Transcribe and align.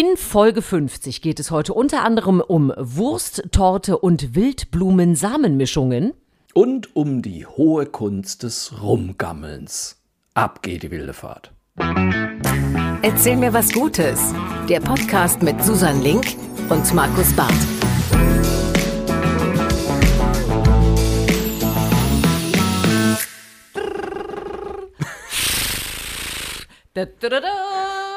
In 0.00 0.16
Folge 0.16 0.62
50 0.62 1.22
geht 1.22 1.40
es 1.40 1.50
heute 1.50 1.74
unter 1.74 2.04
anderem 2.04 2.40
um 2.40 2.72
Wurst, 2.76 3.48
Torte 3.50 3.98
und 3.98 4.36
Wildblumensamenmischungen. 4.36 6.14
Und 6.54 6.94
um 6.94 7.20
die 7.20 7.46
hohe 7.46 7.84
Kunst 7.84 8.44
des 8.44 8.80
Rumgammelns. 8.80 10.00
Ab 10.34 10.62
geht 10.62 10.84
die 10.84 10.92
wilde 10.92 11.14
Fahrt. 11.14 11.50
Erzähl 13.02 13.36
mir 13.36 13.52
was 13.52 13.72
Gutes. 13.72 14.32
Der 14.68 14.78
Podcast 14.78 15.42
mit 15.42 15.64
Susan 15.64 16.00
Link 16.00 16.26
und 16.68 16.94
Markus 16.94 17.32
Barth. 17.32 17.52
Da, 26.94 27.04
da, 27.04 27.28
da, 27.28 27.40
da. 27.40 28.07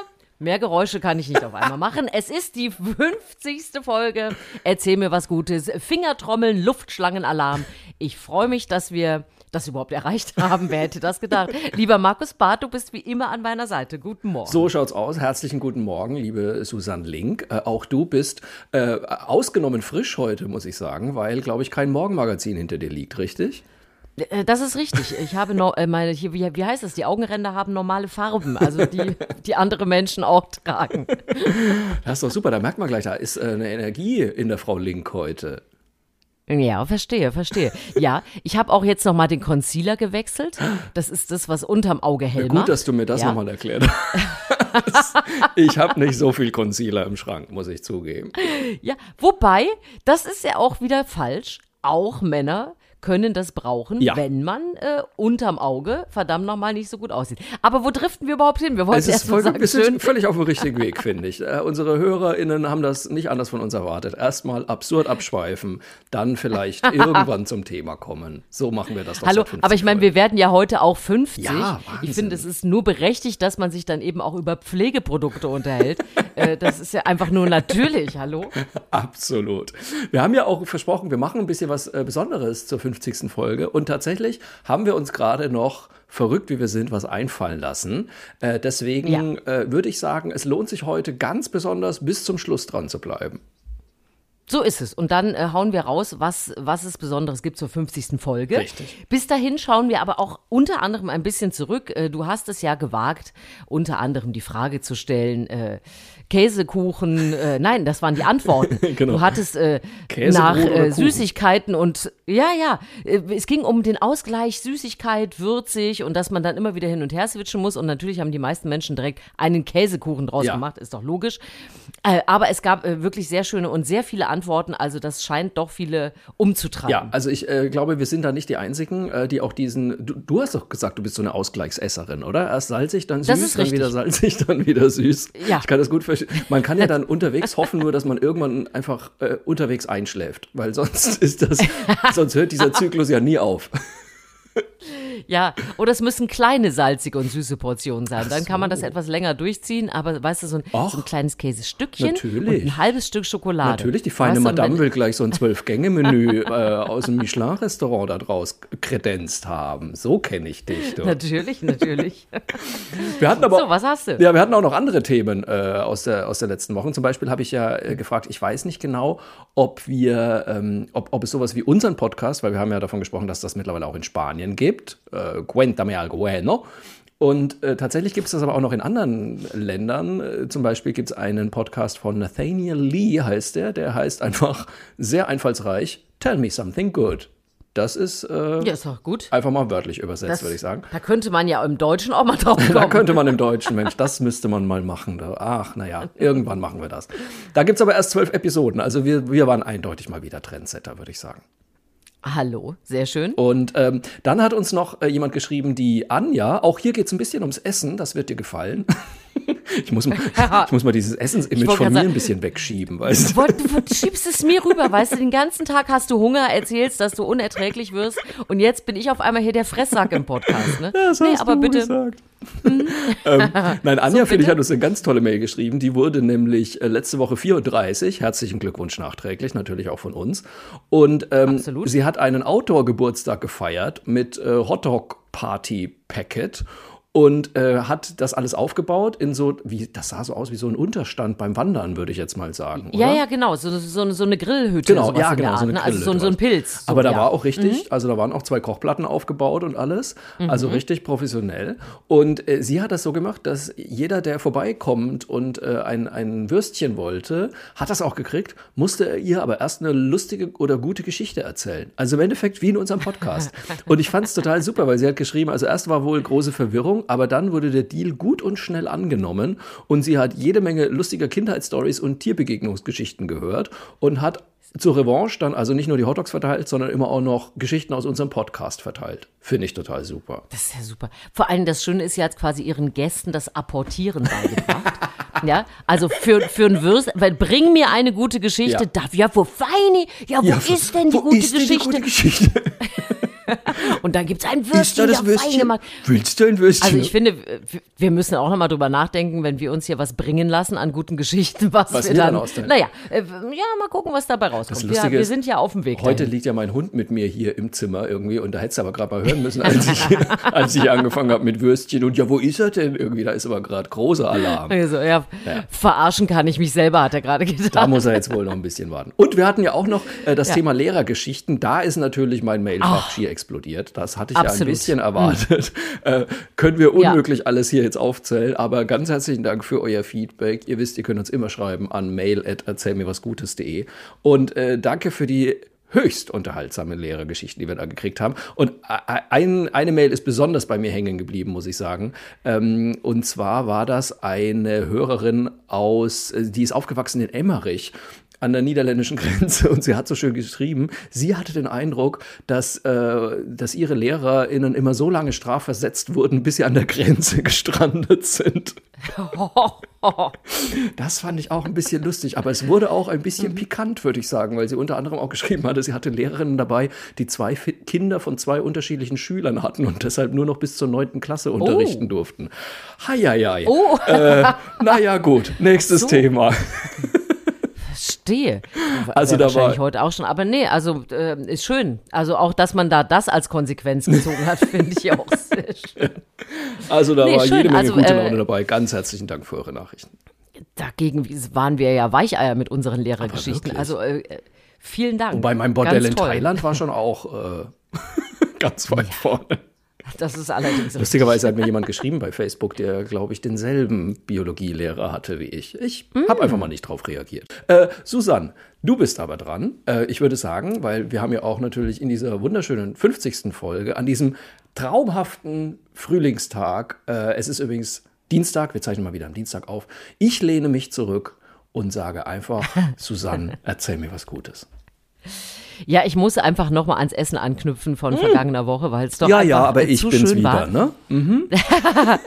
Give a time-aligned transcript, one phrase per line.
[0.41, 2.09] Mehr Geräusche kann ich nicht auf einmal machen.
[2.11, 3.83] Es ist die 50.
[3.83, 4.29] Folge.
[4.63, 5.71] Erzähl mir was Gutes.
[5.77, 7.63] Fingertrommeln, Luftschlangenalarm.
[7.99, 10.71] Ich freue mich, dass wir das überhaupt erreicht haben.
[10.71, 11.51] Wer hätte das gedacht?
[11.75, 13.99] Lieber Markus Barth, du bist wie immer an meiner Seite.
[13.99, 14.49] Guten Morgen.
[14.49, 15.19] So schaut's aus.
[15.19, 17.45] Herzlichen guten Morgen, liebe Susanne Link.
[17.51, 21.91] Äh, auch du bist äh, ausgenommen frisch heute, muss ich sagen, weil, glaube ich, kein
[21.91, 23.63] Morgenmagazin hinter dir liegt, richtig?
[24.17, 25.15] Äh, Das ist richtig.
[25.19, 26.93] Ich habe no, äh, meine, hier, wie, wie heißt das?
[26.93, 29.15] Die Augenränder haben normale Farben, also die,
[29.45, 31.07] die andere Menschen auch tragen.
[32.05, 34.57] Das ist doch super, da merkt man gleich, da ist äh, eine Energie in der
[34.57, 35.63] Frau Link heute.
[36.49, 37.71] Ja, verstehe, verstehe.
[37.97, 40.57] Ja, ich habe auch jetzt nochmal den Concealer gewechselt.
[40.93, 42.69] Das ist das, was unterm Auge hell Gut, macht.
[42.69, 43.27] dass du mir das Ja.
[43.27, 43.87] nochmal erklärt
[44.93, 45.15] hast.
[45.55, 48.33] ich habe nicht so viel Concealer im Schrank, muss ich zugeben.
[48.81, 49.67] Ja, wobei,
[50.03, 51.59] das ist ja auch wieder falsch.
[51.83, 54.15] Auch Männer können das brauchen, Ja.
[54.15, 57.39] wenn man äh, unterm Auge verdammt nochmal nicht so gut aussieht.
[57.61, 58.77] Aber wo driften wir überhaupt hin?
[58.77, 61.01] Wir wollten Es ist erst voll, sagen, wir sind schön, völlig auf dem richtigen Weg,
[61.01, 61.41] finde ich.
[61.41, 64.13] Äh, unsere HörerInnen haben das nicht anders von uns erwartet.
[64.15, 68.43] Erstmal absurd abschweifen, dann vielleicht irgendwann zum Thema kommen.
[68.49, 70.81] So machen wir das doch Hallo, seit 50 aber ich meine, wir werden ja heute
[70.81, 71.43] auch 50.
[71.43, 75.47] Ja, ich finde, es ist nur berechtigt, dass man sich dann eben auch über Pflegeprodukte
[75.47, 75.99] unterhält.
[76.35, 78.45] äh, das ist ja einfach nur natürlich, hallo?
[78.91, 79.73] Absolut.
[80.11, 82.90] Wir haben ja auch versprochen, wir machen ein bisschen was äh, Besonderes zur 50.
[83.29, 83.69] Folge.
[83.69, 88.09] Und tatsächlich haben wir uns gerade noch, verrückt wie wir sind, was einfallen lassen.
[88.41, 92.65] Äh, deswegen äh, würde ich sagen, es lohnt sich heute ganz besonders bis zum Schluss
[92.65, 93.39] dran zu bleiben.
[94.51, 94.93] So ist es.
[94.93, 98.19] Und dann äh, hauen wir raus, was, was es Besonderes gibt zur 50.
[98.19, 98.57] Folge.
[98.57, 99.07] Richtig.
[99.07, 101.95] Bis dahin schauen wir aber auch unter anderem ein bisschen zurück.
[101.95, 103.33] Äh, du hast es ja gewagt,
[103.67, 105.79] unter anderem die Frage zu stellen, äh,
[106.31, 108.79] Käsekuchen, äh, nein, das waren die Antworten.
[108.95, 109.13] Genau.
[109.13, 109.79] Du hattest äh,
[110.31, 110.91] nach äh?
[110.91, 116.43] Süßigkeiten und ja, ja, äh, es ging um den Ausgleich Süßigkeit, würzig und dass man
[116.43, 117.75] dann immer wieder hin und her switchen muss.
[117.77, 120.53] Und natürlich haben die meisten Menschen direkt einen Käsekuchen draus Ja.
[120.53, 121.39] gemacht, ist doch logisch.
[122.03, 124.73] Äh, aber es gab äh, wirklich sehr schöne und sehr viele Antworten.
[124.73, 126.91] Also das scheint doch viele umzutreiben.
[126.91, 130.05] Ja, also ich glaube, wir sind da nicht die Einzigen, die auch diesen.
[130.05, 132.49] Du, du hast doch gesagt, du bist so eine Ausgleichsesserin, oder?
[132.49, 135.29] Erst salzig, dann süß, Das ist dann wieder salzig, dann wieder süß.
[135.47, 135.59] Ja.
[135.59, 136.20] Ich kann das gut verstehen.
[136.49, 140.73] Man kann ja dann unterwegs hoffen, nur dass man irgendwann einfach äh, unterwegs einschläft, weil
[140.73, 141.59] sonst ist das,
[142.13, 143.69] sonst hört dieser Zyklus ja nie auf.
[145.27, 148.27] Ja, oder es müssen kleine salzige und süße Portionen sein.
[148.29, 151.05] Dann kann man das etwas länger durchziehen, aber weißt du, so ein, Ach, so ein
[151.05, 152.63] kleines Käsestückchen natürlich.
[152.63, 153.71] und ein halbes Stück Schokolade.
[153.71, 158.09] Natürlich, die feine Weißt du, Madame will gleich so ein Zwölf-Gänge-Menü äh, aus dem Michelin-Restaurant
[158.09, 159.95] da draus kredenzt haben.
[159.95, 160.95] So kenne ich dich.
[160.95, 161.05] Du.
[161.05, 162.27] Natürlich, natürlich.
[163.19, 164.17] Wir hatten aber So, was hast du?
[164.19, 166.91] Ja, wir hatten auch noch andere Themen äh, aus, der, aus der letzten Woche.
[166.91, 169.19] Zum Beispiel habe ich ja äh, gefragt, ich weiß nicht genau,
[169.55, 172.99] ob wir, ähm, ob, ob es sowas wie unseren Podcast, weil wir haben ja davon
[172.99, 174.70] gesprochen, dass das mittlerweile auch in Spanien gibt.
[175.11, 176.65] Äh, Cuéntame algo bueno.
[177.17, 180.19] Und äh, tatsächlich gibt es das aber auch noch in anderen Ländern.
[180.21, 183.73] Äh, zum Beispiel gibt es einen Podcast von Nathaniel Lee, heißt der.
[183.73, 184.65] Der heißt einfach
[184.97, 187.29] sehr einfallsreich, Tell me something good.
[187.73, 189.27] Das ist äh, Ja, ist doch gut.
[189.31, 190.81] einfach mal wörtlich übersetzt, würde ich sagen.
[190.91, 192.89] Da könnte man ja im Deutschen auch mal drauf Da kommen.
[192.89, 195.17] könnte man im Deutschen, Mensch, das müsste man mal machen.
[195.19, 195.35] Da.
[195.39, 197.07] Ach, naja, irgendwann machen wir das.
[197.53, 198.81] Da gibt es aber erst zwölf Episoden.
[198.81, 201.43] Also wir, wir waren eindeutig mal wieder Trendsetter, würde ich sagen.
[202.23, 203.33] Hallo, sehr schön.
[203.33, 206.61] Und ähm, dann hat uns noch äh, jemand geschrieben, die Anja.
[206.61, 208.85] Auch hier geht es ein bisschen ums Essen, das wird dir gefallen.
[209.83, 210.17] ich, muss mal,
[210.65, 213.45] ich muss mal dieses Essensimage von mir sagen- ein bisschen wegschieben, weißt du?
[213.47, 217.13] Du schiebst es mir rüber, weißt du, den ganzen Tag hast du Hunger, erzählst, dass
[217.13, 220.91] du unerträglich wirst und jetzt bin ich auf einmal hier der Fresssack im Podcast, ne?
[220.93, 222.21] Das nee, hast aber du bitte, gesagt.
[222.65, 222.87] ähm,
[223.83, 225.79] nein, Anja, finde ich, hat uns eine ganz tolle Mail geschrieben.
[225.79, 228.19] Die wurde nämlich äh, letzte Woche 34.
[228.21, 230.43] Herzlichen Glückwunsch nachträglich, natürlich auch von uns.
[230.89, 236.65] Und ähm, sie hat einen Outdoor-Geburtstag gefeiert mit äh, Hotdog-Party-Packet.
[237.13, 240.69] Und äh, hat das alles aufgebaut in so, wie, das sah so aus wie so
[240.69, 242.89] ein Unterstand beim Wandern, würde ich jetzt mal sagen.
[242.93, 243.17] Ja, oder?
[243.17, 244.93] ja, genau, so, so, so eine Grillhütte.
[244.93, 245.83] Genau, ja, genau, so eine ne?
[245.83, 246.83] Also so, ein- so ein Pilz.
[246.87, 247.17] Aber da ja.
[247.17, 247.19] Mhm.
[247.19, 251.75] war auch richtig, also da waren auch zwei Kochplatten aufgebaut und alles, also richtig professionell.
[252.07, 256.49] Und äh, sie hat das so gemacht, dass jeder, der vorbeikommt und äh, ein, ein
[256.49, 261.03] Würstchen wollte, hat das auch gekriegt, musste er ihr aber erst eine lustige oder gute
[261.03, 261.91] Geschichte erzählen.
[261.97, 263.51] Also im Endeffekt wie in unserem Podcast.
[263.85, 266.53] und ich fand es total super, weil sie hat geschrieben, also erst war wohl große
[266.53, 270.61] Verwirrung, Ahnung, aber dann wurde der Deal gut und schnell angenommen und sie hat jede
[270.61, 273.69] Menge lustiger Kindheitsstories und Tierbegegnungsgeschichten gehört
[273.99, 274.43] und hat
[274.77, 278.05] zur Revanche dann also nicht nur die Hotdogs verteilt, sondern immer auch noch Geschichten aus
[278.05, 279.27] unserem Podcast verteilt.
[279.41, 280.43] Finde ich total super.
[280.49, 281.09] Das ist ja super.
[281.33, 284.93] Vor allem das Schöne ist, sie hat quasi ihren Gästen das Apportieren beigebracht.
[285.43, 288.83] ja, also für, für ein Würst, weil bring mir eine gute Geschichte.
[288.85, 288.89] Ja.
[288.93, 291.89] Darf, ja, wo feine, ja, wo ist denn die wo gute ist denn die Geschichte?
[291.89, 292.51] gute Geschichte?
[294.01, 295.73] Und dann gibt es ein Ist da Würstchen, das ja, Würstchen?
[296.05, 296.85] Willst du ein Würstchen?
[296.85, 297.35] Also ich finde,
[297.97, 301.17] wir müssen auch nochmal drüber nachdenken, wenn wir uns hier was bringen lassen an guten
[301.17, 304.89] Geschichten, was, Was wir dann dann, naja, äh, ja, mal gucken, was dabei rauskommt.
[304.89, 306.31] Wir, wir sind ja auf dem Weg Heute dahin.
[306.31, 308.93] liegt ja mein Hund mit mir hier im Zimmer irgendwie und da hättest du aber
[308.93, 310.17] gerade mal hören müssen, als ich,
[310.51, 312.95] als ich angefangen habe mit Würstchen und ja, wo ist er denn?
[312.95, 314.71] Irgendwie, da ist aber gerade großer Alarm.
[314.71, 315.25] Also, ja,
[315.69, 317.75] verarschen kann ich mich selber, hat er gerade gedacht.
[317.75, 319.11] Da muss er jetzt wohl noch ein bisschen warten.
[319.15, 320.55] Und wir hatten ja auch noch äh, das Ja.
[320.55, 321.59] Thema Lehrergeschichten.
[321.59, 323.97] Da ist natürlich mein Mailfach schier explodiert.
[323.97, 324.73] Das hatte ich ja ein Absolut.
[324.73, 325.71] bisschen erwartet.
[326.03, 327.11] Äh, können wir Ja.
[327.11, 328.55] unmöglich alles hier jetzt aufzählen.
[328.55, 330.67] Aber ganz herzlichen Dank für euer Feedback.
[330.67, 333.85] Ihr wisst, ihr könnt uns immer schreiben an mail.erzählmirwasgutes.de.
[334.23, 335.57] Und äh, danke für die
[335.93, 338.35] höchst unterhaltsame Lehrergeschichten, die wir da gekriegt haben.
[338.55, 342.13] Und äh, ein, eine Mail ist besonders bei mir hängen geblieben, muss ich sagen.
[342.45, 347.91] Ähm, und zwar war das eine Hörerin aus, äh, die ist aufgewachsen in Emmerich
[348.41, 352.77] an der niederländischen Grenze und sie hat so schön geschrieben, sie hatte den Eindruck, dass,
[352.79, 358.25] äh, dass ihre LehrerInnen immer so lange strafversetzt wurden, bis sie an der Grenze gestrandet
[358.25, 358.75] sind.
[360.95, 364.19] Das fand ich auch ein bisschen lustig, aber es wurde auch ein bisschen pikant, würde
[364.19, 366.89] ich sagen, weil sie unter anderem auch geschrieben hatte, sie hatte Lehrerinnen dabei,
[367.19, 371.19] die zwei Kinder von zwei unterschiedlichen Schülern hatten und deshalb nur noch bis zur neunten
[371.19, 372.49] Klasse unterrichten durften.
[373.07, 373.65] Heieiei.
[373.67, 373.97] Oh.
[374.07, 374.43] Äh,
[374.83, 376.07] naja, gut, nächstes So.
[376.07, 376.51] Thema.
[378.35, 378.61] Verstehe.
[379.15, 380.25] Also da wahrscheinlich war- heute auch schon.
[380.25, 381.99] Aber nee, also äh, ist schön.
[382.11, 386.11] Also auch, dass man da das als Konsequenz gezogen hat, finde ich auch sehr schön.
[386.89, 387.57] Also da Nee, war schön.
[387.57, 388.63] jede Menge Also, gute äh, Laune dabei.
[388.63, 390.17] Ganz herzlichen Dank für eure Nachrichten.
[390.75, 393.75] Dagegen waren wir ja Weicheier mit unseren Lehrergeschichten.
[393.75, 394.23] Also äh,
[394.79, 395.33] vielen Dank.
[395.35, 396.27] Wobei mein Bordell Ganz in toll.
[396.29, 397.65] Thailand war schon auch äh,
[398.59, 399.45] ganz weit vorne.
[400.17, 405.11] Das ist allerdings Lustigerweise hat mir jemand geschrieben bei Facebook, der, glaube ich, denselben Biologielehrer
[405.11, 405.79] hatte wie ich.
[405.79, 406.27] Ich Mm.
[406.29, 407.47] habe einfach mal nicht drauf reagiert.
[407.67, 408.53] Äh, Susanne,
[408.83, 409.75] du bist aber dran.
[409.87, 413.53] Äh, ich würde sagen, weil wir haben ja auch natürlich in dieser wunderschönen 50.
[413.53, 414.35] Folge, an diesem
[414.75, 419.87] traumhaften Frühlingstag, äh, es ist übrigens Dienstag, wir zeichnen mal wieder am Dienstag auf,
[420.17, 421.37] ich lehne mich zurück
[421.71, 422.65] und sage einfach,
[422.97, 424.67] Susanne, erzähl mir was Gutes.
[425.85, 429.27] Ja, ich muss einfach nochmal ans Essen anknüpfen von vergangener Woche, weil es doch.
[429.27, 430.67] Ja, einfach ja, aber ich zu bin's schön wieder, war.
[430.67, 430.91] ne?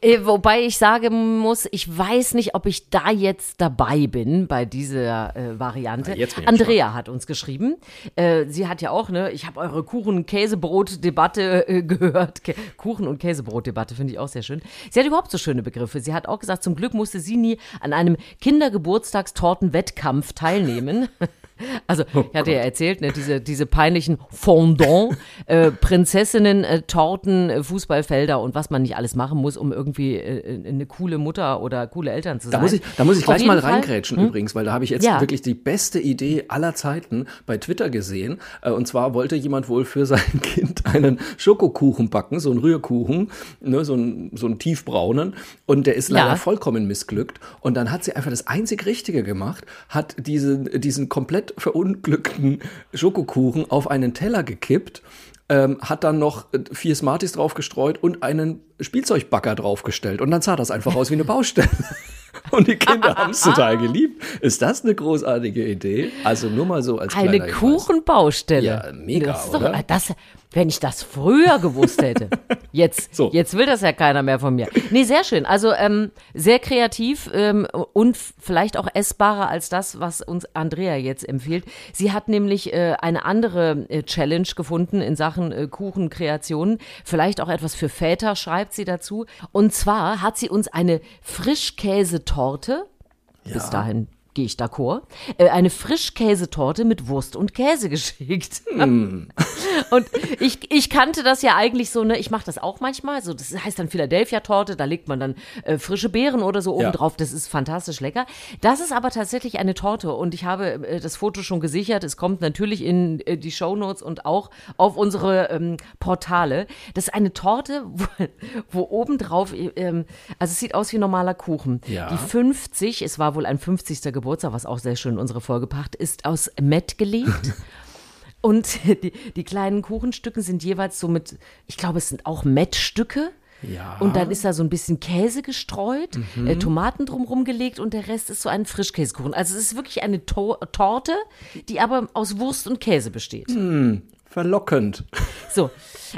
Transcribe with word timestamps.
Äh, 0.00 0.18
wobei 0.24 0.60
ich 0.60 0.76
sagen 0.76 1.38
muss, 1.38 1.66
ich 1.72 1.96
weiß 1.96 2.34
nicht, 2.34 2.54
ob 2.54 2.66
ich 2.66 2.90
da 2.90 3.10
jetzt 3.10 3.60
dabei 3.60 4.06
bin 4.06 4.46
bei 4.46 4.64
dieser 4.64 5.34
äh, 5.34 5.58
Variante. 5.58 6.10
Na, 6.10 6.16
jetzt 6.16 6.34
bin 6.36 6.44
ich 6.44 6.48
Andrea 6.48 6.92
hat 6.92 7.08
uns 7.08 7.26
geschrieben. 7.26 7.76
Äh, 8.14 8.44
sie 8.48 8.68
hat 8.68 8.82
ja 8.82 8.90
auch, 8.90 9.08
ne, 9.08 9.30
ich 9.32 9.46
habe 9.46 9.58
eure 9.58 9.82
Kuchen-Käsebrot-Debatte 9.82 11.68
äh, 11.68 11.82
gehört. 11.82 12.44
Kä 12.44 12.54
Kuchen- 12.76 13.08
und 13.08 13.18
Käsebrot-Debatte 13.18 13.94
finde 13.94 14.12
ich 14.12 14.18
auch 14.18 14.28
sehr 14.28 14.42
schön. 14.42 14.60
Sie 14.90 15.00
hat 15.00 15.06
überhaupt 15.06 15.30
so 15.30 15.38
schöne 15.38 15.62
Begriffe. 15.62 16.00
Sie 16.00 16.12
hat 16.12 16.28
auch 16.28 16.38
gesagt, 16.38 16.62
zum 16.62 16.76
Glück 16.76 16.92
musste 16.94 17.18
sie 17.18 17.36
nie 17.36 17.58
an 17.80 17.92
einem 17.92 18.18
Kindergeburtstagstortenwettkampf 18.40 20.34
teilnehmen. 20.34 21.08
Also, 21.86 22.04
ich 22.12 22.38
hatte 22.38 22.52
ja 22.52 22.58
erzählt, 22.58 23.00
ne, 23.00 23.12
diese, 23.12 23.40
diese 23.40 23.66
peinlichen 23.66 24.18
Fondant, 24.30 25.16
äh, 25.46 25.70
Prinzessinnen, 25.70 26.64
äh, 26.64 26.82
Torten, 26.82 27.50
äh, 27.50 27.62
Fußballfelder 27.62 28.40
und 28.40 28.54
was 28.54 28.70
man 28.70 28.82
nicht 28.82 28.96
alles 28.96 29.14
machen 29.14 29.38
muss, 29.38 29.56
um 29.56 29.72
irgendwie 29.72 30.16
äh, 30.16 30.68
eine 30.68 30.86
coole 30.86 31.18
Mutter 31.18 31.60
oder 31.62 31.86
coole 31.86 32.10
Eltern 32.10 32.40
zu 32.40 32.48
Da 32.50 32.52
sein. 32.58 32.62
muss 32.62 32.72
ich, 32.72 32.82
da 32.96 33.04
muss 33.04 33.18
ich 33.18 33.24
gleich 33.24 33.44
mal 33.46 33.60
Fall- 33.60 33.68
Hm? 33.70 33.74
reingrätschen 33.80 34.18
übrigens, 34.26 34.54
weil 34.54 34.64
da 34.64 34.72
habe 34.72 34.84
ich 34.84 34.90
jetzt 34.90 35.04
Ja. 35.04 35.20
wirklich 35.20 35.42
die 35.42 35.54
beste 35.54 35.98
Idee 36.00 36.44
aller 36.48 36.74
Zeiten 36.74 37.26
bei 37.46 37.56
Twitter 37.58 37.90
gesehen. 37.90 38.38
Äh, 38.62 38.70
Und 38.70 38.86
zwar 38.86 39.14
wollte 39.14 39.36
jemand 39.36 39.68
wohl 39.68 39.84
für 39.84 40.06
sein 40.06 40.20
Kind 40.42 40.86
einen 40.86 41.18
Schokokuchen 41.36 42.10
backen, 42.10 42.40
so 42.40 42.50
einen 42.50 42.60
Rührkuchen, 42.60 43.30
ne, 43.60 43.84
so 43.84 43.94
einen, 43.94 44.30
so 44.36 44.46
einen 44.46 44.58
tiefbraunen. 44.58 45.34
Und 45.66 45.86
der 45.86 45.94
ist 45.96 46.08
leider 46.10 46.28
Ja. 46.30 46.36
vollkommen 46.36 46.86
missglückt. 46.86 47.40
Und 47.60 47.74
dann 47.76 47.90
hat 47.90 48.04
sie 48.04 48.14
einfach 48.14 48.30
das 48.30 48.46
einzig 48.46 48.86
Richtige 48.86 49.22
gemacht, 49.22 49.64
hat 49.88 50.14
diesen, 50.18 50.80
diesen 50.80 51.08
komplett 51.08 51.47
verunglückten 51.56 52.60
Schokokuchen 52.94 53.70
auf 53.70 53.90
einen 53.90 54.14
Teller 54.14 54.42
gekippt. 54.42 55.02
Ähm, 55.50 55.78
hat 55.80 56.04
dann 56.04 56.18
noch 56.18 56.52
äh, 56.52 56.58
vier 56.72 56.94
Smarties 56.94 57.32
draufgestreut 57.32 58.02
und 58.02 58.22
einen 58.22 58.60
Spielzeugbagger 58.80 59.54
draufgestellt. 59.54 60.20
Und 60.20 60.30
dann 60.30 60.42
sah 60.42 60.56
das 60.56 60.70
einfach 60.70 60.94
aus 60.94 61.08
wie 61.08 61.14
eine 61.14 61.24
Baustelle. 61.24 61.70
Und 62.50 62.68
die 62.68 62.76
Kinder 62.76 63.14
haben 63.14 63.30
es 63.30 63.40
total 63.42 63.78
geliebt. 63.78 64.22
Ist 64.40 64.62
das 64.62 64.84
eine 64.84 64.94
großartige 64.94 65.66
Idee? 65.66 66.10
Also 66.24 66.48
nur 66.48 66.66
mal 66.66 66.82
so 66.82 66.98
als 66.98 67.14
Eine. 67.16 67.46
Kuchenbaustelle. 67.48 68.66
Ja, 68.66 68.84
mega, 68.92 69.32
das 69.32 69.44
ist 69.46 69.54
doch, 69.54 69.60
oder? 69.60 69.82
Das, 69.86 70.12
wenn 70.52 70.68
ich 70.68 70.80
das 70.80 71.02
früher 71.02 71.58
gewusst 71.58 72.00
hätte. 72.02 72.30
Jetzt, 72.72 73.14
So. 73.14 73.30
jetzt 73.32 73.56
will 73.56 73.64
das 73.64 73.80
ja 73.80 73.92
keiner 73.92 74.22
mehr 74.22 74.38
von 74.38 74.54
mir. 74.54 74.68
Nee, 74.90 75.04
sehr 75.04 75.24
schön. 75.24 75.46
Also 75.46 75.72
ähm, 75.72 76.10
sehr 76.34 76.58
kreativ 76.58 77.30
ähm, 77.32 77.66
und 77.94 78.16
vielleicht 78.38 78.76
auch 78.76 78.86
essbarer 78.92 79.48
als 79.48 79.68
das, 79.70 80.00
was 80.00 80.20
uns 80.20 80.44
Andrea 80.54 80.96
jetzt 80.96 81.26
empfiehlt. 81.26 81.64
Sie 81.94 82.12
hat 82.12 82.28
nämlich 82.28 82.72
äh, 82.74 82.94
eine 83.00 83.24
andere 83.24 83.86
äh, 83.88 84.02
Challenge 84.02 84.46
gefunden 84.54 85.00
in 85.00 85.16
Sachen 85.16 85.50
äh, 85.50 85.66
Kuchenkreationen. 85.66 86.78
Vielleicht 87.04 87.40
auch 87.40 87.48
etwas 87.48 87.74
für 87.74 87.88
Väter, 87.88 88.36
schreibt 88.36 88.74
sie 88.74 88.84
dazu. 88.84 89.24
Und 89.50 89.72
zwar 89.72 90.20
hat 90.20 90.36
sie 90.36 90.50
uns 90.50 90.68
eine 90.68 91.00
Frischkäsetorte 92.28 92.86
bis 93.44 93.70
dahin 93.70 94.08
gehe 94.38 94.44
ich 94.44 94.54
d'accord, 94.54 95.02
äh, 95.38 95.48
eine 95.48 95.68
Frischkäsetorte 95.68 96.84
mit 96.84 97.08
Wurst 97.08 97.34
und 97.34 97.54
Käse 97.54 97.88
geschickt. 97.88 98.62
Hm. 98.72 99.30
und 99.90 100.06
ich, 100.38 100.70
ich 100.70 100.90
kannte 100.90 101.24
das 101.24 101.42
ja 101.42 101.56
eigentlich 101.56 101.90
so, 101.90 102.04
ne, 102.04 102.16
ich 102.18 102.30
mache 102.30 102.44
das 102.46 102.56
auch 102.58 102.78
manchmal, 102.78 103.20
so 103.20 103.34
das 103.34 103.52
heißt 103.64 103.80
dann 103.80 103.88
Philadelphia-Torte, 103.88 104.76
da 104.76 104.84
legt 104.84 105.08
man 105.08 105.18
dann 105.18 105.34
äh, 105.64 105.76
frische 105.78 106.08
Beeren 106.08 106.42
oder 106.44 106.62
so 106.62 106.72
oben 106.74 106.82
Ja. 106.84 106.92
drauf, 106.92 107.16
das 107.16 107.32
ist 107.32 107.48
fantastisch 107.48 107.98
lecker. 107.98 108.26
Das 108.60 108.78
ist 108.78 108.92
aber 108.92 109.10
tatsächlich 109.10 109.58
eine 109.58 109.74
Torte 109.74 110.12
und 110.12 110.34
ich 110.34 110.44
habe 110.44 110.86
äh, 110.86 111.00
das 111.00 111.16
Foto 111.16 111.42
schon 111.42 111.58
gesichert, 111.58 112.04
es 112.04 112.16
kommt 112.16 112.40
natürlich 112.40 112.84
in 112.84 113.18
äh, 113.26 113.36
die 113.36 113.50
Shownotes 113.50 114.02
und 114.02 114.24
auch 114.24 114.50
auf 114.76 114.96
unsere 114.96 115.50
ähm, 115.50 115.78
Portale. 115.98 116.68
Das 116.94 117.08
ist 117.08 117.14
eine 117.14 117.32
Torte, 117.32 117.82
wo, 117.88 118.04
wo 118.70 118.82
obendrauf, 118.88 119.52
ähm, 119.52 120.04
also 120.38 120.52
es 120.52 120.60
sieht 120.60 120.76
aus 120.76 120.92
wie 120.92 120.98
normaler 120.98 121.34
Kuchen. 121.34 121.80
Ja. 121.88 122.08
Die 122.08 122.16
50, 122.16 123.02
es 123.02 123.18
war 123.18 123.34
wohl 123.34 123.44
ein 123.44 123.58
50. 123.58 123.88
Geburtstag, 123.88 124.27
was 124.28 124.66
auch 124.66 124.78
sehr 124.78 124.96
schön 124.96 125.14
in 125.14 125.18
unsere 125.18 125.40
Folge 125.40 125.66
passt, 125.66 125.96
ist 125.96 126.24
aus 126.24 126.50
Mett 126.60 126.98
gelegt. 126.98 127.54
Und 128.40 128.84
die, 128.84 129.12
die 129.34 129.44
kleinen 129.44 129.82
Kuchenstücken 129.82 130.42
sind 130.42 130.62
jeweils 130.62 131.00
so 131.00 131.08
mit, 131.08 131.38
ich 131.66 131.76
glaube, 131.76 131.98
es 131.98 132.08
sind 132.08 132.24
auch 132.24 132.44
Mettstücke. 132.44 133.30
Ja. 133.62 133.96
Und 133.98 134.14
dann 134.14 134.30
ist 134.30 134.44
da 134.44 134.52
so 134.52 134.62
ein 134.62 134.68
bisschen 134.68 135.00
Käse 135.00 135.42
gestreut, 135.42 136.16
äh, 136.46 136.54
Tomaten 136.56 137.06
drumherum 137.06 137.44
gelegt 137.44 137.80
und 137.80 137.92
der 137.92 138.06
Rest 138.06 138.30
ist 138.30 138.42
so 138.42 138.48
ein 138.48 138.66
Frischkäsekuchen. 138.66 139.34
Also 139.34 139.56
es 139.56 139.62
ist 139.62 139.76
wirklich 139.76 140.04
eine 140.04 140.24
to 140.24 140.54
Torte, 140.70 141.14
die 141.68 141.80
aber 141.80 142.08
aus 142.14 142.38
Wurst 142.38 142.68
und 142.68 142.80
Käse 142.80 143.10
besteht. 143.10 143.50
Verlockend. 144.26 145.04
So, 145.52 145.70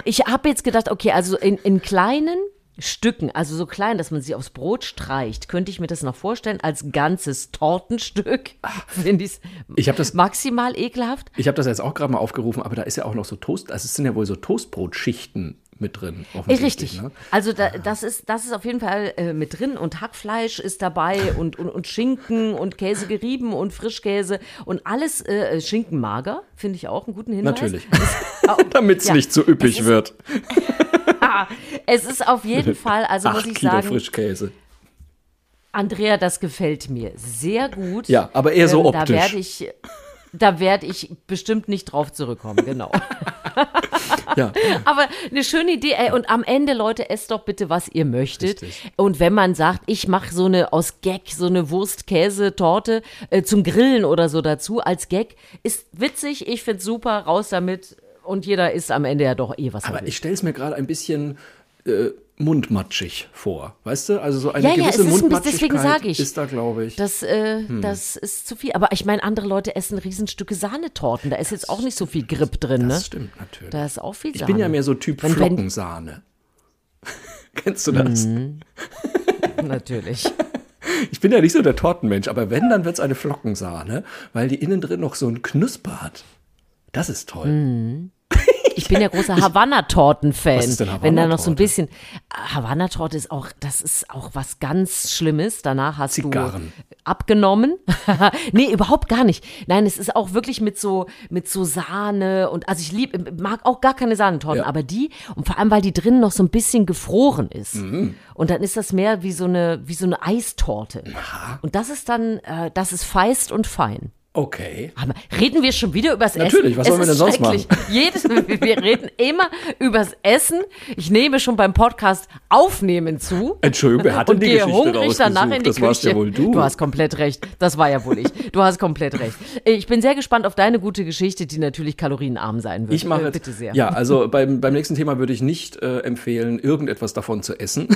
ich 0.05 0.21
habe 0.27 0.51
jetzt 0.51 0.65
gedacht, 0.65 0.91
okay, 0.91 1.13
also 1.13 1.39
in, 1.39 1.57
in 1.57 1.81
kleinen 1.81 2.37
Stücken, 2.79 3.31
also 3.31 3.57
so 3.57 3.67
klein, 3.67 3.99
dass 3.99 4.11
man 4.11 4.23
sie 4.23 4.35
aufs 4.35 4.51
Brot 4.51 4.85
streicht, 4.85 5.49
könnte 5.49 5.71
ich 5.71 5.81
mir 5.81 5.87
das 5.87 6.03
noch 6.03 6.15
vorstellen, 6.15 6.61
als 6.63 6.93
ganzes 6.93 7.51
Tortenstück. 7.51 8.53
Finde 8.87 9.25
ich 9.25 9.41
Ich 9.77 9.89
habe 9.89 9.99
das- 9.99 10.15
maximal 10.15 10.79
ekelhaft. 10.79 11.31
Ich 11.37 11.47
habe 11.47 11.57
das 11.57 11.67
jetzt 11.67 11.81
auch 11.81 11.93
gerade 11.95 12.13
mal 12.13 12.19
aufgerufen, 12.19 12.63
aber 12.63 12.77
da 12.77 12.83
ist 12.83 12.97
ja 12.97 13.05
auch 13.05 13.15
noch 13.15 13.25
so 13.27 13.37
Toast, 13.37 13.71
also 13.71 13.85
es 13.85 13.95
sind 13.95 14.07
ja 14.07 14.15
wohl 14.15 14.25
so 14.27 14.37
Toastbrotschichten 14.37 15.60
mit 15.81 16.01
drin. 16.01 16.27
Äh, 16.47 16.55
Richtig. 16.55 17.01
Ne? 17.01 17.11
Also 17.31 17.53
da, 17.53 17.71
das, 17.71 18.03
ist, 18.03 18.29
das 18.29 18.45
ist 18.45 18.53
auf 18.53 18.65
jeden 18.65 18.81
Fall 18.81 19.13
äh, 19.17 19.33
mit 19.33 19.59
drin 19.59 19.77
und 19.77 20.01
Hackfleisch 20.01 20.59
ist 20.59 20.83
dabei 20.83 21.33
und, 21.35 21.59
und, 21.59 21.69
und 21.69 21.87
Schinken 21.87 22.55
und 22.55 22.79
Käse 22.79 23.07
gerieben 23.07 23.53
und 23.53 23.73
Frischkäse 23.73 24.41
und 24.65 24.87
alles 24.87 25.21
äh, 25.23 25.61
Schinkenmager, 25.61 26.43
finde 26.55 26.77
ich 26.77 26.89
auch 26.89 27.07
einen 27.07 27.17
guten 27.17 27.33
Hinweis. 27.33 27.61
Natürlich. 27.61 27.89
Damit 28.71 28.99
es 28.99 29.09
ja. 29.09 29.15
nicht 29.15 29.33
so 29.33 29.43
üppig 29.47 29.85
wird. 29.85 30.15
Es 31.87 32.05
ist 32.05 32.27
auf 32.27 32.45
jeden 32.45 32.75
Fall, 32.77 33.05
also 33.05 33.29
muss 33.31 33.39
Acht 33.39 33.47
ich 33.47 33.55
Kilo 33.55 33.73
sagen, 33.73 33.89
Frischkäse. 33.89 34.53
Andrea, 35.73 36.17
das 36.17 36.41
gefällt 36.41 36.91
mir 36.91 37.13
sehr 37.17 37.69
gut. 37.69 38.09
Ja, 38.09 38.31
aber 38.33 38.53
eher 38.53 38.69
so 38.69 38.85
Ähm, 38.85 38.93
Da 38.93 39.01
optisch. 39.01 39.17
werde 39.17 39.37
ich, 39.37 39.69
da 40.33 40.61
werde 40.61 40.87
ich 40.87 41.11
bestimmt 41.27 41.69
nicht 41.69 41.87
drauf 41.87 42.13
zurückkommen, 42.13 42.65
genau. 42.65 42.91
Ja. 44.37 44.53
Aber 44.85 45.09
eine 45.31 45.45
schöne 45.45 45.73
Idee. 45.73 45.95
Ey, 45.99 46.13
und 46.13 46.31
am 46.31 46.45
Ende, 46.45 46.73
Leute, 46.73 47.11
esst 47.11 47.31
doch 47.31 47.41
bitte, 47.41 47.69
was 47.69 47.89
ihr 47.89 48.05
möchtet. 48.05 48.63
Richtig. 48.63 48.93
Und 48.97 49.21
wenn 49.21 49.35
man 49.35 49.55
sagt, 49.55 49.83
ich 49.87 50.09
mache 50.09 50.33
so 50.33 50.45
eine 50.45 50.73
aus 50.73 51.01
Gag, 51.01 51.23
so 51.31 51.47
eine 51.47 51.71
Wurst-Käse-Torte 51.71 53.03
äh, 53.31 53.43
zum 53.43 53.65
Grillen 53.65 54.05
oder 54.05 54.29
so 54.29 54.41
dazu 54.41 54.81
als 54.81 55.09
Gag, 55.09 55.37
ist 55.63 55.87
witzig. 55.93 56.47
Ich 56.49 56.63
find's 56.63 56.85
super. 56.85 57.11
Raus 57.21 57.49
damit. 57.49 57.97
Und 58.23 58.47
jeder 58.47 58.73
isst 58.73 58.93
am 58.93 59.05
Ende 59.05 59.25
ja 59.25 59.35
doch 59.35 59.57
eh 59.59 59.73
was 59.73 59.85
er 59.85 59.91
Aber 59.91 60.07
ich 60.07 60.17
stelle 60.17 60.35
es 60.35 60.43
mir 60.43 60.53
gerade 60.53 60.77
ein 60.77 60.87
bisschen 60.87 61.39
äh, 61.85 62.11
mundmatschig 62.41 63.29
vor. 63.33 63.77
Weißt 63.85 64.09
du? 64.09 64.21
Also 64.21 64.39
so 64.39 64.53
eine 64.53 64.65
Ja, 64.69 64.71
ja, 64.71 64.77
gewisse 64.77 64.89
ist 64.89 64.99
ein 65.01 65.05
bisschen- 65.07 65.21
Mundmatschigkeit 65.21 65.53
deswegen 65.71 65.79
sag 65.79 66.05
ich. 66.07 66.19
ist 66.21 66.37
da, 66.37 66.45
glaube 66.47 66.85
ich. 66.87 66.97
Das, 66.97 67.23
äh, 67.23 67.63
das 67.81 68.17
ist 68.17 68.49
zu 68.49 68.57
viel. 68.57 68.73
Aber 68.73 68.89
ich 68.93 69.05
meine, 69.05 69.23
andere 69.23 69.47
Leute 69.47 69.77
essen 69.77 69.99
Riesenstücke 69.99 70.55
Sahnetorten. 70.55 71.31
Da 71.31 71.37
ist 71.37 71.51
jetzt 71.53 71.69
auch 71.69 71.81
nicht 71.83 71.97
so 71.97 72.07
viel 72.07 72.27
Grip 72.27 72.59
drin, 72.61 72.83
ne? 72.83 72.89
das 72.89 73.07
stimmt 73.07 73.39
natürlich. 73.39 73.71
Da 73.71 73.85
ist 73.85 74.01
auch 74.01 74.15
viel 74.15 74.33
ich 74.33 74.41
Sahne. 74.41 74.53
bin 74.53 74.61
ja 74.61 74.69
mehr 74.69 74.83
so 74.83 74.95
Typ 74.95 75.23
Wenn- 75.23 75.31
wenn- 75.31 75.37
Flockensahne. 75.37 76.23
Kennst 77.55 77.87
du 77.87 77.93
das? 77.93 78.27
Natürlich. 79.63 80.25
Ich 81.13 81.21
bin 81.21 81.33
ja 81.33 81.41
nicht 81.41 81.53
so 81.53 81.63
der 81.63 81.77
Tortenmensch, 81.77 82.29
aber 82.29 82.51
wenn, 82.51 82.69
dann 82.69 82.85
wird 82.85 82.95
es 82.95 83.01
eine 83.01 83.15
Flockensahne, 83.15 84.05
weil 84.35 84.49
die 84.49 84.57
innen 84.57 84.81
drin 84.83 85.01
noch 85.01 85.15
so 85.15 85.29
ein 85.29 85.41
Knusper 85.41 86.03
hat. 86.03 86.25
Das 86.93 87.09
ist 87.09 87.29
toll. 87.31 87.49
Mhm. 87.49 88.11
Ich 88.77 88.89
bin 88.89 89.01
ja 89.01 89.09
großer 89.09 89.37
Havanna-Torten-Fan. 89.37 90.77
Denn 90.79 90.89
Wenn 91.03 91.17
da 91.17 91.27
noch 91.27 91.39
so 91.39 91.51
ein 91.51 91.57
bisschen. 91.57 91.89
Havanna-Torte 92.33 93.17
ist 93.17 93.31
auch, 93.31 93.49
das 93.61 93.81
ist 93.81 94.11
auch 94.11 94.31
was 94.33 94.59
ganz 94.59 95.13
Schlimmes. 95.13 95.63
Danach 95.63 95.99
hast 95.99 96.15
Zigarren. 96.15 96.73
du 96.77 96.97
abgenommen. 97.05 97.77
nee, 98.53 98.73
überhaupt 98.73 99.09
gar 99.09 99.25
nicht. 99.25 99.45
Nein, 99.67 99.87
es 99.87 99.99
ist 99.99 100.15
auch 100.17 100.33
wirklich 100.33 100.61
mit 100.61 100.79
so, 100.79 101.07
mit 101.29 101.49
so 101.49 101.65
Sahne 101.65 102.51
und, 102.51 102.69
also 102.69 102.81
ich 102.83 102.93
lieb, 102.93 103.41
mag 103.41 103.61
auch 103.65 103.81
gar 103.81 103.95
keine 103.95 104.17
Sahnetorten, 104.17 104.63
Ja. 104.63 104.67
aber 104.67 104.83
die, 104.83 105.11
und 105.35 105.47
vor 105.47 105.59
allem, 105.59 105.71
weil 105.71 105.83
die 105.83 105.93
drin 105.93 106.21
noch 106.21 106.33
so 106.33 106.43
ein 106.43 106.51
bisschen 106.51 106.87
gefroren 106.87 107.49
ist. 107.49 107.77
Mhm. 107.77 108.15
Und 108.35 108.51
dann 108.51 108.63
ist 108.63 108.77
das 108.77 108.93
mehr 108.93 109.23
wie 109.23 109.33
so 109.33 109.45
eine, 109.45 109.81
wie 109.85 109.95
so 109.95 110.07
eine 110.07 110.23
Eistorte. 110.23 111.03
Und 111.63 111.75
das 111.75 111.91
ist 111.91 112.09
dann, 112.09 112.39
äh, 112.39 112.71
das 112.73 112.93
ist 112.93 113.05
feist 113.05 113.51
und 113.53 113.67
fein. 113.67 114.13
Okay. 114.33 114.93
Aber 114.95 115.13
reden 115.41 115.61
wir 115.61 115.73
schon 115.73 115.93
wieder 115.93 116.13
übers 116.13 116.37
Natürlich, 116.37 116.77
Essen? 116.77 116.77
was 116.77 116.87
Es 116.87 116.95
sollen 116.95 117.01
wir 117.01 117.07
denn 117.07 117.17
sonst 117.17 117.37
schrecklich. 117.39 117.67
Jedes, 117.91 118.25
wir 118.29 118.77
reden 118.81 119.11
immer 119.17 119.51
übers 119.81 120.17
Essen. 120.23 120.61
Ich 120.97 121.11
nehme 121.11 121.41
schon 121.41 121.57
beim 121.57 121.75
Podcast 121.75 122.29
Aufnehmen 122.49 123.19
zu. 123.19 123.57
Entschuldigung, 123.61 124.05
wer 124.05 124.15
hat 124.17 124.29
denn 124.29 124.37
und 124.37 124.41
die 124.43 124.47
gehe 124.47 124.59
Geschichte 124.59 124.79
hungrig 124.79 125.17
danach 125.17 125.47
in 125.51 125.51
die 125.65 125.69
Das 125.71 125.81
warst 125.81 126.03
Küche. 126.03 126.13
ja 126.13 126.17
wohl 126.17 126.31
du. 126.31 126.61
hast 126.61 126.79
komplett 126.79 127.19
recht. 127.19 127.45
Das 127.59 127.77
war 127.77 127.91
ja 127.91 128.05
wohl 128.05 128.19
ich. 128.19 128.29
Du 128.53 128.63
hast 128.63 128.79
komplett 128.79 129.19
recht. 129.19 129.35
Ich 129.65 129.89
bin 129.89 130.01
sehr 130.01 130.15
gespannt 130.15 130.47
auf 130.47 130.55
deine 130.55 130.79
gute 130.79 131.05
Geschichte, 131.05 131.47
die 131.47 131.59
natürlich 131.59 131.97
kalorienarm 131.97 132.61
sein 132.61 132.83
wird. 132.83 132.95
Ich 132.95 133.05
mache 133.05 133.27
Äh, 133.27 133.31
bitte 133.33 133.51
sehr. 133.51 133.75
Ja, 133.75 133.89
also 133.89 134.29
beim, 134.29 134.61
beim 134.61 134.75
nächsten 134.75 134.95
Thema 134.95 135.19
würde 135.19 135.33
ich 135.33 135.43
nicht 135.43 135.83
äh, 135.83 135.99
empfehlen, 136.03 136.61
irgendetwas 136.61 137.15
davon 137.15 137.43
zu 137.43 137.59
essen. 137.59 137.89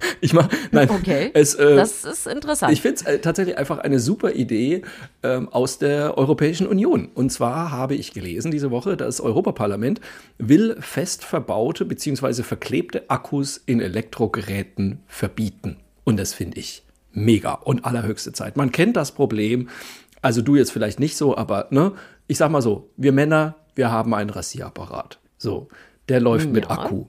ich 0.20 0.32
mache, 0.32 0.50
nein, 0.72 0.88
Okay. 0.90 1.30
es, 1.34 1.54
äh, 1.54 1.76
das 1.76 2.04
ist 2.04 2.26
interessant. 2.26 2.72
ich 2.72 2.82
finde 2.82 2.96
es 2.96 3.02
äh, 3.02 3.18
tatsächlich 3.18 3.56
einfach 3.58 3.78
eine 3.78 4.00
super 4.00 4.32
Idee 4.32 4.82
ähm, 5.22 5.48
aus 5.48 5.78
der 5.78 6.16
Europäischen 6.18 6.66
Union. 6.66 7.08
Und 7.14 7.30
zwar 7.30 7.70
habe 7.70 7.94
ich 7.94 8.12
gelesen 8.12 8.50
diese 8.50 8.70
Woche, 8.70 8.96
das 8.96 9.20
Europaparlament 9.20 10.00
will 10.38 10.76
fest 10.80 11.24
verbaute 11.24 11.84
bzw. 11.84 12.42
verklebte 12.42 13.08
Akkus 13.10 13.60
in 13.66 13.80
Elektrogeräten 13.80 15.00
verbieten. 15.06 15.76
Und 16.04 16.18
das 16.18 16.32
finde 16.34 16.58
ich 16.58 16.82
mega 17.12 17.54
und 17.54 17.84
allerhöchste 17.84 18.32
Zeit. 18.32 18.56
Man 18.56 18.72
kennt 18.72 18.96
das 18.96 19.12
Problem, 19.12 19.68
also 20.22 20.42
du 20.42 20.56
jetzt 20.56 20.70
vielleicht 20.72 21.00
nicht 21.00 21.16
so, 21.16 21.36
aber 21.36 21.66
ne, 21.70 21.92
ich 22.26 22.38
sag 22.38 22.50
mal 22.50 22.62
so, 22.62 22.90
wir 22.96 23.12
Männer, 23.12 23.56
wir 23.74 23.90
haben 23.90 24.14
einen 24.14 24.30
Rasierapparat. 24.30 25.18
So, 25.38 25.68
der 26.08 26.20
läuft 26.20 26.50
mit 26.50 26.64
Ja. 26.64 26.70
Akku. 26.70 27.06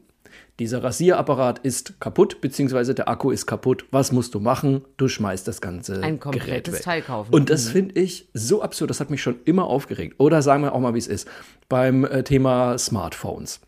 Dieser 0.60 0.84
Rasierapparat 0.84 1.60
ist 1.60 2.00
kaputt, 2.00 2.42
beziehungsweise 2.42 2.94
der 2.94 3.10
Akku 3.10 3.32
ist 3.32 3.46
kaputt. 3.46 3.86
Was 3.92 4.12
musst 4.12 4.36
du 4.36 4.40
machen? 4.40 4.86
Du 4.98 5.08
schmeißt 5.08 5.48
das 5.48 5.62
ganze 5.62 5.96
Ein 5.96 6.20
Gerät 6.20 6.22
komplettes 6.22 6.74
weg. 6.76 6.82
Teil 6.84 7.02
kaufen. 7.02 7.34
Und 7.34 7.50
das 7.50 7.70
finde 7.70 8.00
ich 8.00 8.30
so 8.34 8.62
absurd. 8.62 8.90
Das 8.90 9.00
hat 9.00 9.10
mich 9.10 9.22
schon 9.22 9.40
immer 9.46 9.66
aufgeregt. 9.66 10.16
Oder 10.20 10.42
sagen 10.42 10.64
wir 10.64 10.74
auch 10.74 10.80
mal, 10.80 10.94
wie 10.94 11.00
es 11.00 11.08
ist. 11.08 11.28
Beim 11.68 12.06
äh, 12.06 12.24
Thema 12.24 12.78
Smartphones. 12.78 13.62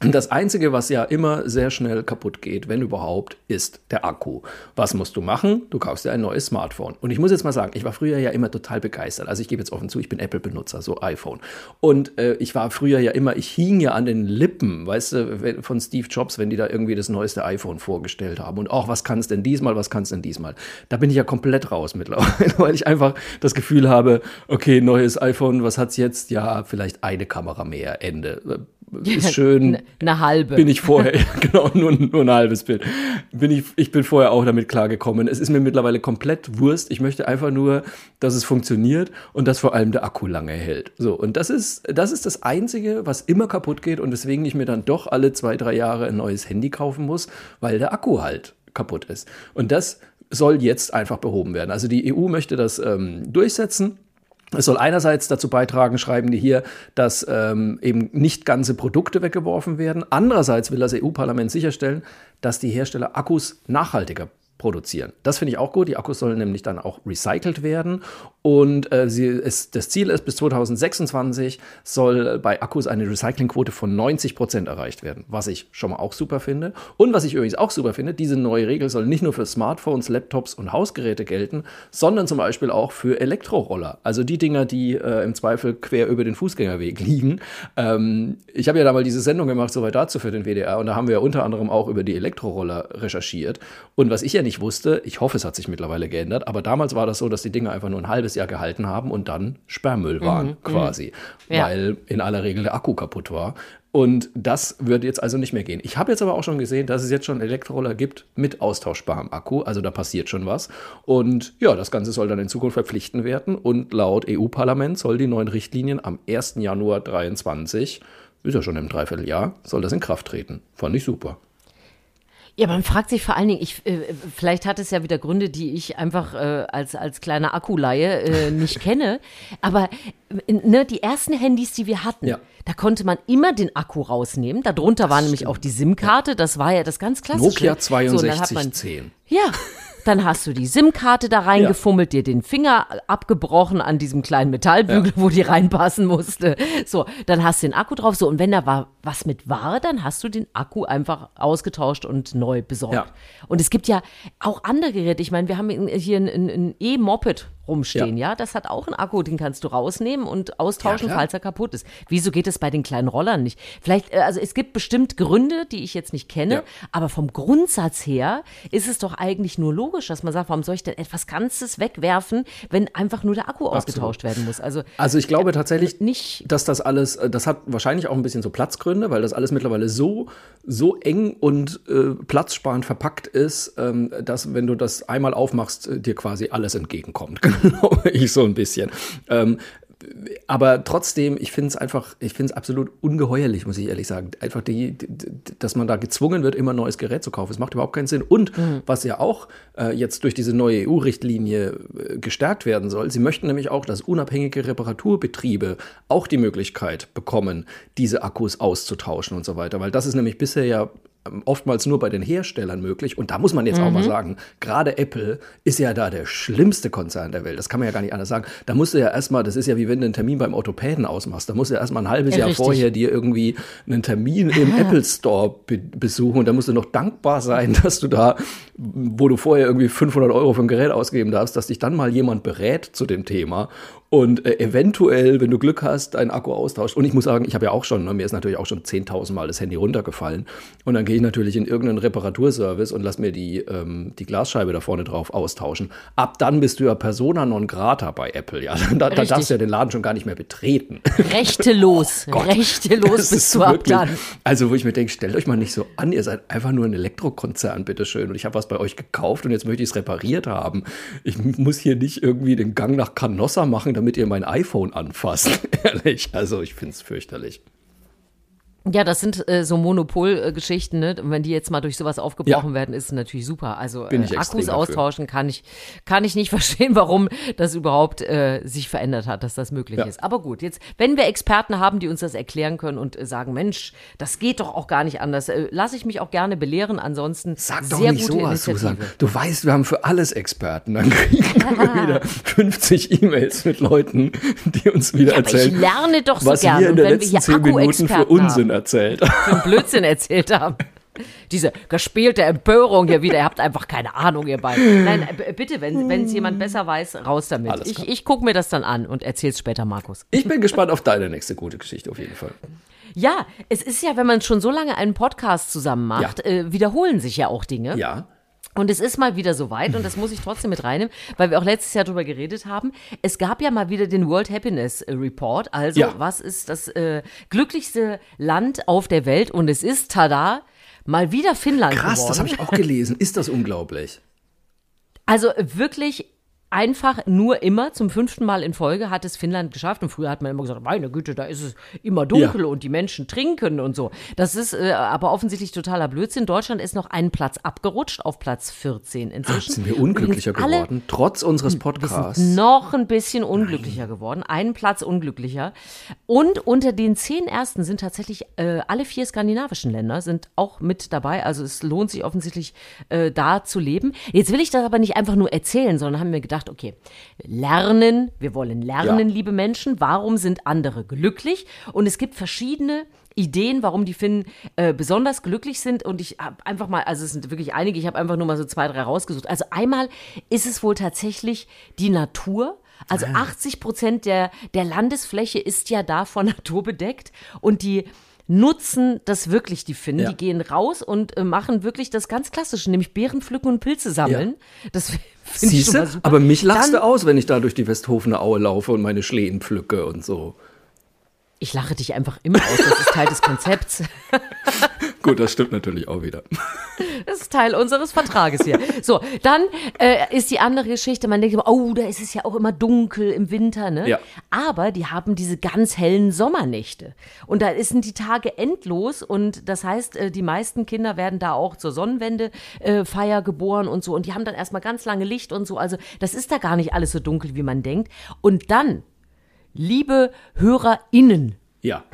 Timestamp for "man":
122.68-122.82, 133.04-133.18, 138.52-138.72, 170.22-170.32, 195.74-195.86, 213.54-213.66, 217.80-217.86, 314.26-314.42, 340.42-340.50, 411.28-411.40, 427.62-427.82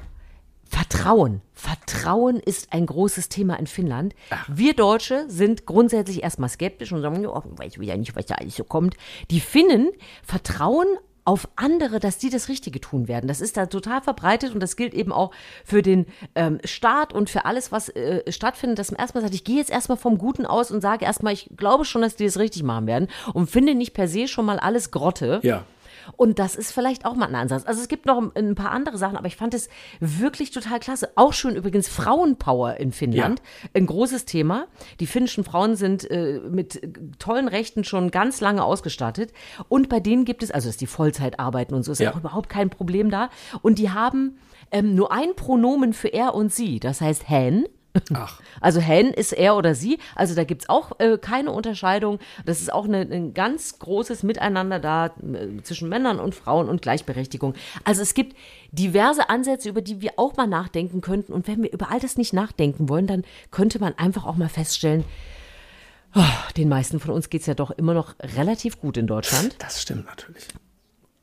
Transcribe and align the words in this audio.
Vertrauen. 0.72 1.42
Vertrauen 1.52 2.36
ist 2.40 2.72
ein 2.72 2.86
großes 2.86 3.28
Thema 3.28 3.58
in 3.58 3.66
Finnland. 3.66 4.14
Wir 4.48 4.72
Deutsche 4.72 5.26
sind 5.28 5.66
grundsätzlich 5.66 6.22
erstmal 6.22 6.48
skeptisch 6.48 6.92
und 6.92 7.02
sagen, 7.02 7.26
oh, 7.26 7.42
ich 7.44 7.58
weiß 7.58 7.78
wieder 7.78 7.96
nicht, 7.98 8.16
was 8.16 8.24
da 8.24 8.36
alles 8.36 8.56
so 8.56 8.64
kommt. 8.64 8.96
Die 9.30 9.40
Finnen 9.40 9.90
vertrauen 10.22 10.86
auf 11.26 11.46
andere, 11.56 12.00
dass 12.00 12.16
die 12.16 12.30
das 12.30 12.48
Richtige 12.48 12.80
tun 12.80 13.06
werden. 13.06 13.28
Das 13.28 13.42
ist 13.42 13.58
da 13.58 13.66
total 13.66 14.00
verbreitet 14.00 14.54
und 14.54 14.60
das 14.60 14.74
gilt 14.76 14.94
eben 14.94 15.12
auch 15.12 15.32
für 15.62 15.82
den 15.82 16.06
ähm, 16.34 16.58
Staat 16.64 17.12
und 17.12 17.28
für 17.28 17.44
alles, 17.44 17.70
was 17.70 17.90
äh, 17.90 18.22
stattfindet, 18.32 18.78
dass 18.78 18.90
man 18.90 18.98
erstmal 18.98 19.22
sagt, 19.22 19.34
ich 19.34 19.44
gehe 19.44 19.58
jetzt 19.58 19.70
erstmal 19.70 19.98
vom 19.98 20.16
Guten 20.16 20.46
aus 20.46 20.70
und 20.70 20.80
sage 20.80 21.04
erstmal, 21.04 21.34
ich 21.34 21.50
glaube 21.54 21.84
schon, 21.84 22.00
dass 22.00 22.16
die 22.16 22.24
das 22.24 22.38
richtig 22.38 22.62
machen 22.62 22.86
werden 22.86 23.08
und 23.34 23.50
finde 23.50 23.74
nicht 23.74 23.92
per 23.92 24.08
se 24.08 24.26
schon 24.26 24.46
mal 24.46 24.58
alles 24.58 24.90
Grotte. 24.90 25.40
Ja. 25.42 25.64
Und 26.16 26.38
das 26.38 26.56
ist 26.56 26.72
vielleicht 26.72 27.04
auch 27.04 27.14
mal 27.14 27.26
ein 27.26 27.34
Ansatz. 27.34 27.64
Also 27.66 27.80
es 27.80 27.88
gibt 27.88 28.06
noch 28.06 28.22
ein- 28.34 28.54
paar 28.54 28.70
andere 28.70 28.98
Sachen, 28.98 29.16
aber 29.16 29.26
ich 29.26 29.36
fand 29.36 29.54
es 29.54 29.68
wirklich 30.00 30.50
total 30.50 30.78
klasse. 30.80 31.10
Auch 31.16 31.32
schön 31.32 31.56
übrigens 31.56 31.88
Frauenpower 31.88 32.76
in 32.78 32.92
Finnland. 32.92 33.40
Ein 33.74 33.86
großes 33.86 34.24
Thema. 34.24 34.66
Die 35.00 35.06
finnischen 35.06 35.44
Frauen 35.44 35.76
sind 35.76 36.10
äh, 36.10 36.40
mit 36.40 36.80
tollen 37.18 37.48
Rechten 37.48 37.84
schon 37.84 38.10
ganz 38.10 38.40
lange 38.40 38.64
ausgestattet. 38.64 39.32
Und 39.68 39.88
bei 39.88 40.00
denen 40.00 40.24
gibt 40.24 40.42
es, 40.42 40.50
also 40.50 40.68
dass 40.68 40.76
die 40.76 40.86
Vollzeit 40.86 41.38
arbeiten 41.38 41.74
und 41.74 41.82
so, 41.82 41.92
ist 41.92 42.00
Ja. 42.00 42.12
auch 42.12 42.16
überhaupt 42.18 42.48
kein 42.48 42.70
Problem 42.70 43.10
da. 43.10 43.30
Und 43.62 43.78
die 43.78 43.90
haben 43.90 44.36
ähm, 44.70 44.94
nur 44.94 45.12
ein 45.12 45.34
Pronomen 45.36 45.92
für 45.92 46.08
er 46.08 46.34
und 46.34 46.52
sie. 46.52 46.80
Das 46.80 47.00
heißt 47.00 47.28
hen. 47.28 47.66
Ach. 48.14 48.40
Also 48.60 48.80
hen 48.80 49.08
ist 49.08 49.32
er 49.32 49.56
oder 49.56 49.74
sie. 49.74 49.98
Also 50.14 50.36
da 50.36 50.44
gibt 50.44 50.62
es 50.62 50.68
auch 50.68 50.92
äh, 51.00 51.18
keine 51.18 51.50
Unterscheidung. 51.50 52.20
Das 52.46 52.60
ist 52.60 52.72
auch 52.72 52.84
eine, 52.84 53.00
ein 53.00 53.34
ganz 53.34 53.80
großes 53.80 54.22
Miteinander 54.22 54.78
da 54.78 55.06
äh, 55.06 55.62
zwischen 55.64 55.88
Männern 55.88 56.20
und 56.20 56.34
Frauen 56.34 56.68
und 56.68 56.80
Gleichberechtigung. 56.80 57.54
Also 57.82 58.02
es 58.02 58.14
gibt 58.14 58.36
diverse 58.70 59.28
Ansätze, 59.28 59.68
über 59.68 59.82
die 59.82 60.00
wir 60.00 60.12
auch 60.16 60.36
mal 60.36 60.46
nachdenken 60.46 61.00
könnten. 61.00 61.32
Und 61.32 61.48
wenn 61.48 61.62
wir 61.62 61.72
über 61.72 61.90
all 61.90 61.98
das 61.98 62.16
nicht 62.16 62.32
nachdenken 62.32 62.88
wollen, 62.88 63.08
dann 63.08 63.24
könnte 63.50 63.80
man 63.80 63.98
einfach 63.98 64.26
auch 64.26 64.36
mal 64.36 64.48
feststellen, 64.48 65.04
oh, 66.14 66.22
den 66.56 66.68
meisten 66.68 67.00
von 67.00 67.10
uns 67.10 67.30
geht 67.30 67.40
es 67.40 67.46
ja 67.48 67.54
doch 67.54 67.72
immer 67.72 67.94
noch 67.94 68.14
relativ 68.20 68.80
gut 68.80 68.96
in 68.96 69.08
Deutschland. 69.08 69.56
Das 69.58 69.82
stimmt 69.82 70.06
natürlich. 70.06 70.46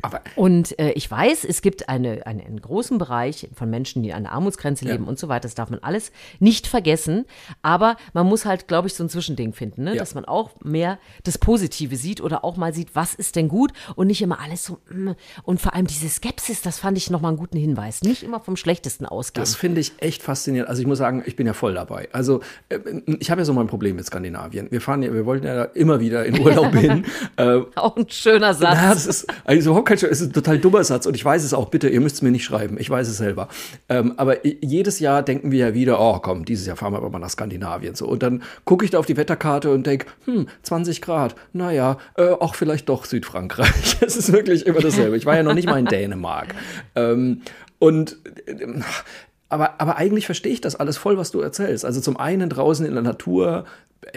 Aber 0.01 0.21
Und 0.35 0.79
äh, 0.79 0.91
ich 0.91 1.09
weiß, 1.11 1.43
es 1.43 1.61
gibt 1.61 1.89
eine, 1.89 2.25
eine, 2.25 2.45
einen 2.45 2.61
großen 2.61 2.97
Bereich 2.97 3.49
von 3.53 3.69
Menschen, 3.69 4.01
die 4.01 4.13
an 4.13 4.23
der 4.23 4.31
Armutsgrenze 4.31 4.85
leben 4.85 5.05
und 5.05 5.19
so 5.19 5.27
weiter. 5.27 5.41
Das 5.41 5.55
darf 5.55 5.69
man 5.69 5.79
alles 5.79 6.13
nicht 6.39 6.67
vergessen. 6.67 7.25
Aber 7.63 7.97
man 8.13 8.25
muss 8.25 8.45
halt, 8.45 8.69
glaube 8.69 8.87
ich, 8.87 8.93
so 8.93 9.03
ein 9.03 9.09
Zwischending 9.09 9.51
finden, 9.51 9.83
ne? 9.83 9.93
Ja. 9.93 9.99
dass 9.99 10.15
man 10.15 10.23
auch 10.23 10.51
mehr 10.63 10.99
das 11.23 11.37
Positive 11.37 11.97
sieht 11.97 12.21
oder 12.21 12.45
auch 12.45 12.55
mal 12.55 12.73
sieht, 12.73 12.95
was 12.95 13.13
ist 13.13 13.35
denn 13.35 13.49
gut 13.49 13.73
und 13.95 14.07
nicht 14.07 14.21
immer 14.21 14.39
alles 14.39 14.63
so. 14.63 14.79
mm. 14.89 15.11
Und 15.43 15.59
vor 15.59 15.73
allem 15.73 15.87
diese 15.87 16.07
Skepsis, 16.07 16.61
das 16.61 16.79
fand 16.79 16.97
ich 16.97 17.09
nochmal 17.09 17.31
einen 17.31 17.37
guten 17.37 17.57
Hinweis. 17.57 18.01
Nicht 18.01 18.23
immer 18.23 18.39
vom 18.39 18.55
Schlechtesten 18.55 19.05
ausgehen. 19.05 19.41
Das 19.41 19.55
finde 19.55 19.81
ich 19.81 19.93
echt 19.97 20.23
faszinierend. 20.23 20.69
Also 20.69 20.81
ich 20.81 20.87
muss 20.87 20.99
sagen, 20.99 21.23
ich 21.25 21.35
bin 21.35 21.45
ja 21.45 21.53
voll 21.53 21.73
dabei. 21.73 22.07
Also 22.13 22.39
äh, 22.69 22.79
ich 23.19 23.31
habe 23.31 23.41
ja 23.41 23.45
so 23.45 23.53
mein 23.53 23.67
Problem 23.67 23.97
mit 23.97 24.05
Skandinavien. 24.05 24.71
Wir 24.71 24.79
fahren 24.79 25.03
ja, 25.03 25.13
wir 25.13 25.25
wollten 25.25 25.45
ja 25.45 25.63
immer 25.63 25.99
wieder 25.99 26.25
in 26.25 26.39
Urlaub 26.39 26.73
hin. 26.75 27.03
Äh, 27.35 27.59
auch 27.75 27.97
ein 27.97 28.09
schöner 28.09 28.53
Satz. 28.53 28.75
Ja, 28.75 28.93
das 28.93 29.05
ist 29.05 29.27
also 29.43 29.75
kein 29.89 29.97
Schö- 29.97 30.07
es 30.07 30.21
ist 30.21 30.27
ein 30.27 30.33
total 30.33 30.59
dummer 30.59 30.83
Satz 30.83 31.07
und 31.07 31.15
ich 31.15 31.25
weiß 31.25 31.43
es 31.43 31.53
auch, 31.53 31.69
bitte, 31.69 31.89
ihr 31.89 31.99
müsst 31.99 32.17
es 32.17 32.21
mir 32.21 32.29
nicht 32.31 32.43
schreiben, 32.43 32.77
ich 32.79 32.89
weiß 32.89 33.07
es 33.07 33.17
selber. 33.17 33.47
Ähm, 33.89 34.13
aber 34.17 34.45
jedes 34.45 34.99
Jahr 34.99 35.23
denken 35.23 35.51
wir 35.51 35.59
ja 35.69 35.73
wieder, 35.73 35.99
oh 35.99 36.19
komm, 36.19 36.45
dieses 36.45 36.67
Jahr 36.67 36.77
fahren 36.77 36.93
wir 36.93 36.97
aber 36.97 37.09
mal 37.09 37.17
nach 37.19 37.31
Skandinavien. 37.31 37.95
So. 37.95 38.07
Und 38.07 38.21
dann 38.21 38.43
gucke 38.65 38.85
ich 38.85 38.91
da 38.91 38.99
auf 38.99 39.07
die 39.07 39.17
Wetterkarte 39.17 39.71
und 39.71 39.87
denke, 39.87 40.05
hm, 40.25 40.47
20 40.61 41.01
Grad, 41.01 41.35
naja, 41.53 41.97
äh, 42.17 42.29
auch 42.29 42.53
vielleicht 42.53 42.87
doch 42.87 43.05
Südfrankreich. 43.05 43.97
Es 44.01 44.15
ist 44.15 44.31
wirklich 44.31 44.65
immer 44.65 44.79
dasselbe. 44.79 45.17
Ich 45.17 45.25
war 45.25 45.35
ja 45.35 45.43
noch 45.43 45.53
nicht 45.53 45.67
mal 45.67 45.77
in 45.79 45.85
Dänemark. 45.85 46.53
Ähm, 46.95 47.41
und 47.79 48.17
ähm, 48.47 48.83
aber, 49.49 49.81
aber 49.81 49.97
eigentlich 49.97 50.27
verstehe 50.27 50.53
ich 50.53 50.61
das 50.61 50.75
alles 50.75 50.97
voll, 50.97 51.17
was 51.17 51.31
du 51.31 51.41
erzählst. 51.41 51.83
Also 51.83 52.01
zum 52.01 52.17
einen 52.17 52.49
draußen 52.49 52.85
in 52.85 52.93
der 52.93 53.01
Natur 53.01 53.65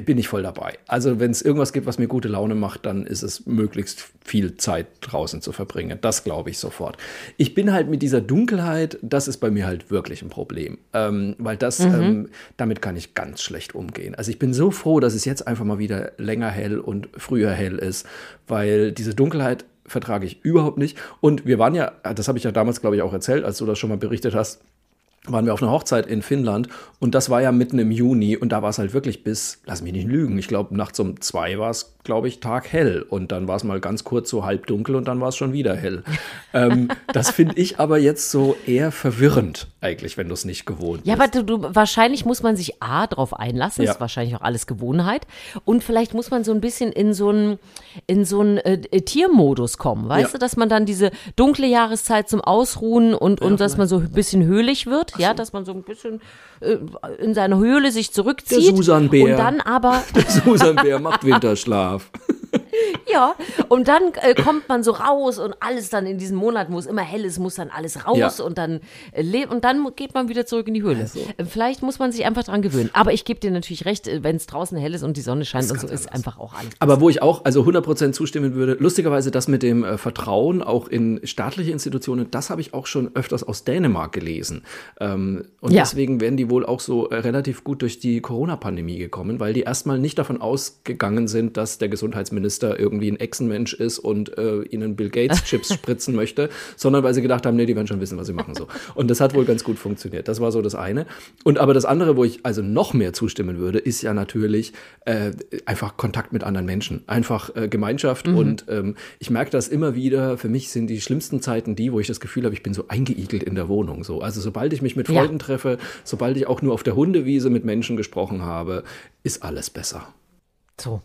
bin 0.04 0.18
ich 0.18 0.28
voll 0.28 0.42
dabei. 0.42 0.78
Also 0.86 1.18
wenn 1.18 1.30
es 1.30 1.42
irgendwas 1.42 1.72
gibt, 1.72 1.86
was 1.86 1.98
mir 1.98 2.06
gute 2.06 2.28
Laune 2.28 2.54
macht, 2.54 2.86
dann 2.86 3.04
ist 3.04 3.22
es 3.22 3.46
möglichst 3.46 4.12
viel 4.24 4.56
Zeit 4.56 4.86
draußen 5.00 5.42
zu 5.42 5.52
verbringen. 5.52 5.98
Das 6.00 6.24
glaube 6.24 6.50
ich 6.50 6.58
sofort. 6.58 6.96
Ich 7.36 7.54
bin 7.54 7.72
halt 7.72 7.88
mit 7.88 8.02
dieser 8.02 8.20
Dunkelheit, 8.20 8.98
das 9.02 9.28
ist 9.28 9.38
bei 9.38 9.50
mir 9.50 9.66
halt 9.66 9.90
wirklich 9.90 10.22
ein 10.22 10.28
Problem, 10.28 10.78
ähm, 10.92 11.34
weil 11.38 11.56
das, 11.56 11.80
ähm, 11.80 12.28
damit 12.56 12.80
kann 12.80 12.96
ich 12.96 13.14
ganz 13.14 13.42
schlecht 13.42 13.74
umgehen. 13.74 14.14
Also 14.14 14.30
ich 14.30 14.38
bin 14.38 14.54
so 14.54 14.70
froh, 14.70 15.00
dass 15.00 15.14
es 15.14 15.24
jetzt 15.24 15.46
einfach 15.46 15.64
mal 15.64 15.78
wieder 15.78 16.12
länger 16.16 16.48
hell 16.48 16.78
und 16.78 17.08
früher 17.16 17.50
hell 17.50 17.78
ist, 17.78 18.06
weil 18.46 18.92
diese 18.92 19.14
Dunkelheit 19.14 19.64
vertrage 19.84 20.26
ich 20.26 20.44
überhaupt 20.44 20.78
nicht. 20.78 20.96
Und 21.20 21.44
wir 21.44 21.58
waren 21.58 21.74
ja, 21.74 21.92
das 22.14 22.28
habe 22.28 22.38
ich 22.38 22.44
ja 22.44 22.52
damals, 22.52 22.80
glaube 22.80 22.96
ich, 22.96 23.02
auch 23.02 23.12
erzählt, 23.12 23.44
als 23.44 23.58
du 23.58 23.66
das 23.66 23.78
schon 23.78 23.90
mal 23.90 23.98
berichtet 23.98 24.34
hast, 24.34 24.62
waren 25.26 25.46
wir 25.46 25.54
auf 25.54 25.62
einer 25.62 25.70
Hochzeit 25.70 26.06
in 26.06 26.22
Finnland 26.22 26.68
und 26.98 27.14
das 27.14 27.30
war 27.30 27.40
ja 27.40 27.52
mitten 27.52 27.78
im 27.78 27.90
Juni 27.90 28.36
und 28.36 28.50
da 28.50 28.62
war 28.62 28.70
es 28.70 28.78
halt 28.78 28.92
wirklich 28.92 29.22
bis, 29.22 29.60
lass 29.66 29.82
mich 29.82 29.92
nicht 29.92 30.08
lügen, 30.08 30.38
ich 30.38 30.48
glaube 30.48 30.76
nachts 30.76 30.98
um 30.98 31.20
zwei 31.20 31.58
war 31.58 31.70
es, 31.70 31.94
glaube 32.04 32.26
ich, 32.26 32.40
taghell 32.40 33.02
und 33.08 33.30
dann 33.30 33.46
war 33.46 33.56
es 33.56 33.62
mal 33.64 33.78
ganz 33.80 34.02
kurz 34.02 34.28
so 34.28 34.44
halb 34.44 34.66
dunkel 34.66 34.96
und 34.96 35.06
dann 35.06 35.20
war 35.20 35.28
es 35.28 35.36
schon 35.36 35.52
wieder 35.52 35.76
hell. 35.76 36.02
ähm, 36.52 36.88
das 37.12 37.30
finde 37.30 37.54
ich 37.56 37.78
aber 37.78 37.98
jetzt 37.98 38.30
so 38.32 38.56
eher 38.66 38.90
verwirrend 38.90 39.68
eigentlich, 39.80 40.16
wenn 40.16 40.26
du 40.28 40.34
es 40.34 40.44
nicht 40.44 40.66
gewohnt 40.66 41.02
Ja, 41.06 41.14
bist. 41.14 41.36
aber 41.36 41.44
du, 41.44 41.58
du, 41.58 41.74
wahrscheinlich 41.74 42.24
muss 42.24 42.42
man 42.42 42.56
sich 42.56 42.82
A, 42.82 43.06
drauf 43.06 43.34
einlassen, 43.38 43.84
Ja. 43.84 43.92
ist 43.92 44.00
wahrscheinlich 44.00 44.34
auch 44.36 44.40
alles 44.42 44.66
Gewohnheit. 44.66 45.26
Und 45.64 45.84
vielleicht 45.84 46.12
muss 46.14 46.30
man 46.30 46.42
so 46.44 46.52
ein 46.52 46.60
bisschen 46.60 46.90
in 46.92 47.14
so 47.14 47.28
einen, 47.28 47.58
in 48.08 48.24
so 48.24 48.40
einen 48.40 48.58
äh, 48.58 48.80
äh, 48.90 49.00
Tiermodus 49.02 49.78
kommen, 49.78 50.08
weißt 50.08 50.28
Ja. 50.30 50.32
du, 50.32 50.38
dass 50.38 50.56
man 50.56 50.68
dann 50.68 50.86
diese 50.86 51.10
dunkle 51.36 51.66
Jahreszeit 51.68 52.28
zum 52.28 52.40
Ausruhen 52.40 53.14
und, 53.14 53.40
und 53.40 53.60
dass 53.60 53.76
man 53.76 53.86
so 53.86 53.98
ein 53.98 54.10
bisschen 54.10 54.44
höhlich 54.44 54.86
wird, 54.86 55.12
ja, 55.18 55.34
dass 55.34 55.52
man 55.52 55.64
so 55.64 55.72
ein 55.72 55.82
bisschen 55.82 56.20
äh, 56.60 56.76
in 57.22 57.34
seine 57.34 57.58
Höhle 57.58 57.92
sich 57.92 58.12
zurückzieht. 58.12 58.68
Der 58.70 58.76
Susanbär. 58.76 59.24
Und 59.24 59.30
dann 59.38 59.60
aber, 59.60 60.02
Susan 60.44 60.76
Bär 60.76 60.98
macht 60.98 61.22
Winterschlaf. 61.24 61.91
Ja, 63.12 63.34
und 63.68 63.88
dann 63.88 64.02
äh, 64.22 64.34
kommt 64.34 64.68
man 64.68 64.82
so 64.82 64.92
raus 64.92 65.38
und 65.38 65.54
alles 65.60 65.90
dann 65.90 66.06
in 66.06 66.18
diesen 66.18 66.36
Monaten, 66.36 66.72
wo 66.72 66.78
es 66.78 66.86
immer 66.86 67.02
hell 67.02 67.24
ist, 67.24 67.38
muss 67.38 67.54
dann 67.56 67.70
alles 67.70 68.06
raus 68.06 68.38
Ja. 68.38 68.44
und 68.44 68.58
dann 68.58 68.80
äh, 69.12 69.46
und 69.46 69.64
dann 69.64 69.86
geht 69.96 70.14
man 70.14 70.28
wieder 70.28 70.46
zurück 70.46 70.68
in 70.68 70.74
die 70.74 70.82
Höhle. 70.82 71.08
Äh, 71.36 71.44
Vielleicht 71.44 71.82
muss 71.82 71.98
man 71.98 72.12
sich 72.12 72.24
einfach 72.24 72.44
dran 72.44 72.62
gewöhnen. 72.62 72.90
Aber 72.92 73.12
ich 73.12 73.24
gebe 73.24 73.40
dir 73.40 73.50
natürlich 73.50 73.84
recht, 73.84 74.06
äh, 74.08 74.22
wenn 74.22 74.36
es 74.36 74.46
draußen 74.46 74.76
hell 74.78 74.94
ist 74.94 75.02
und 75.02 75.16
die 75.16 75.20
Sonne 75.22 75.44
scheint 75.44 75.70
und 75.70 75.80
so, 75.80 75.86
ist 75.88 76.12
einfach 76.12 76.38
auch 76.38 76.54
alles. 76.54 76.70
Aber 76.78 77.00
wo 77.00 77.08
ich 77.08 77.22
auch 77.22 77.44
also 77.44 77.62
100% 77.62 78.12
zustimmen 78.12 78.54
würde, 78.54 78.76
lustigerweise 78.78 79.30
das 79.30 79.48
mit 79.48 79.62
dem 79.62 79.84
äh, 79.84 79.98
Vertrauen 79.98 80.62
auch 80.62 80.88
in 80.88 81.20
staatliche 81.24 81.70
Institutionen, 81.72 82.30
das 82.30 82.50
habe 82.50 82.60
ich 82.60 82.74
auch 82.74 82.86
schon 82.86 83.10
öfters 83.14 83.42
aus 83.42 83.64
Dänemark 83.64 84.12
gelesen. 84.12 84.62
Ähm, 85.00 85.44
und 85.60 85.72
Ja. 85.72 85.82
deswegen 85.82 86.20
werden 86.20 86.36
die 86.36 86.50
wohl 86.50 86.64
auch 86.66 86.80
so 86.80 87.08
äh, 87.10 87.16
relativ 87.16 87.64
gut 87.64 87.82
durch 87.82 87.98
die 87.98 88.20
Corona-Pandemie 88.20 88.98
gekommen, 88.98 89.40
weil 89.40 89.52
die 89.52 89.62
erstmal 89.62 89.98
nicht 89.98 90.18
davon 90.18 90.40
ausgegangen 90.40 91.28
sind, 91.28 91.56
dass 91.56 91.78
der 91.78 91.88
Gesundheitsminister 91.88 92.78
irgendwie 92.78 93.01
ein 93.10 93.18
Echsenmensch 93.18 93.74
ist 93.74 93.98
und 93.98 94.36
äh, 94.38 94.62
ihnen 94.62 94.96
Bill 94.96 95.10
Gates 95.10 95.44
Chips 95.44 95.72
spritzen 95.74 96.14
möchte, 96.14 96.48
sondern 96.76 97.02
weil 97.02 97.14
sie 97.14 97.22
gedacht 97.22 97.46
haben, 97.46 97.56
nee, 97.56 97.66
die 97.66 97.74
werden 97.74 97.86
schon 97.86 98.00
wissen, 98.00 98.18
was 98.18 98.26
sie 98.26 98.32
machen 98.32 98.54
so. 98.54 98.68
Und 98.94 99.10
das 99.10 99.20
hat 99.20 99.34
wohl 99.34 99.44
ganz 99.44 99.64
gut 99.64 99.78
funktioniert. 99.78 100.28
Das 100.28 100.40
war 100.40 100.52
so 100.52 100.62
das 100.62 100.74
eine. 100.74 101.06
Und 101.44 101.58
aber 101.58 101.74
das 101.74 101.84
andere, 101.84 102.16
wo 102.16 102.24
ich 102.24 102.40
also 102.44 102.62
noch 102.62 102.94
mehr 102.94 103.12
zustimmen 103.12 103.58
würde, 103.58 103.78
ist 103.78 104.02
ja 104.02 104.14
natürlich 104.14 104.72
äh, 105.04 105.32
einfach 105.66 105.96
Kontakt 105.96 106.32
mit 106.32 106.44
anderen 106.44 106.66
Menschen, 106.66 107.02
einfach 107.06 107.54
äh, 107.56 107.68
Gemeinschaft. 107.68 108.28
Und 108.28 108.66
ähm, 108.68 108.96
ich 109.18 109.30
merke 109.30 109.50
das 109.50 109.68
immer 109.68 109.94
wieder. 109.94 110.38
Für 110.38 110.48
mich 110.48 110.70
sind 110.70 110.88
die 110.88 111.00
schlimmsten 111.00 111.40
Zeiten 111.40 111.74
die, 111.74 111.92
wo 111.92 112.00
ich 112.00 112.06
das 112.06 112.20
Gefühl 112.20 112.44
habe, 112.44 112.54
ich 112.54 112.62
bin 112.62 112.74
so 112.74 112.88
eingeigelt 112.88 113.42
in 113.42 113.54
der 113.54 113.68
Wohnung. 113.68 114.04
So, 114.04 114.20
also 114.20 114.40
sobald 114.40 114.72
ich 114.72 114.82
mich 114.82 114.96
mit 114.96 115.08
Ja. 115.08 115.20
Freunden 115.20 115.38
treffe, 115.38 115.78
sobald 116.04 116.36
ich 116.36 116.46
auch 116.46 116.62
nur 116.62 116.74
auf 116.74 116.82
der 116.82 116.96
Hundewiese 116.96 117.50
mit 117.50 117.64
Menschen 117.64 117.96
gesprochen 117.96 118.42
habe, 118.42 118.84
ist 119.22 119.42
alles 119.42 119.70
besser. 119.70 120.08
So, 120.80 121.00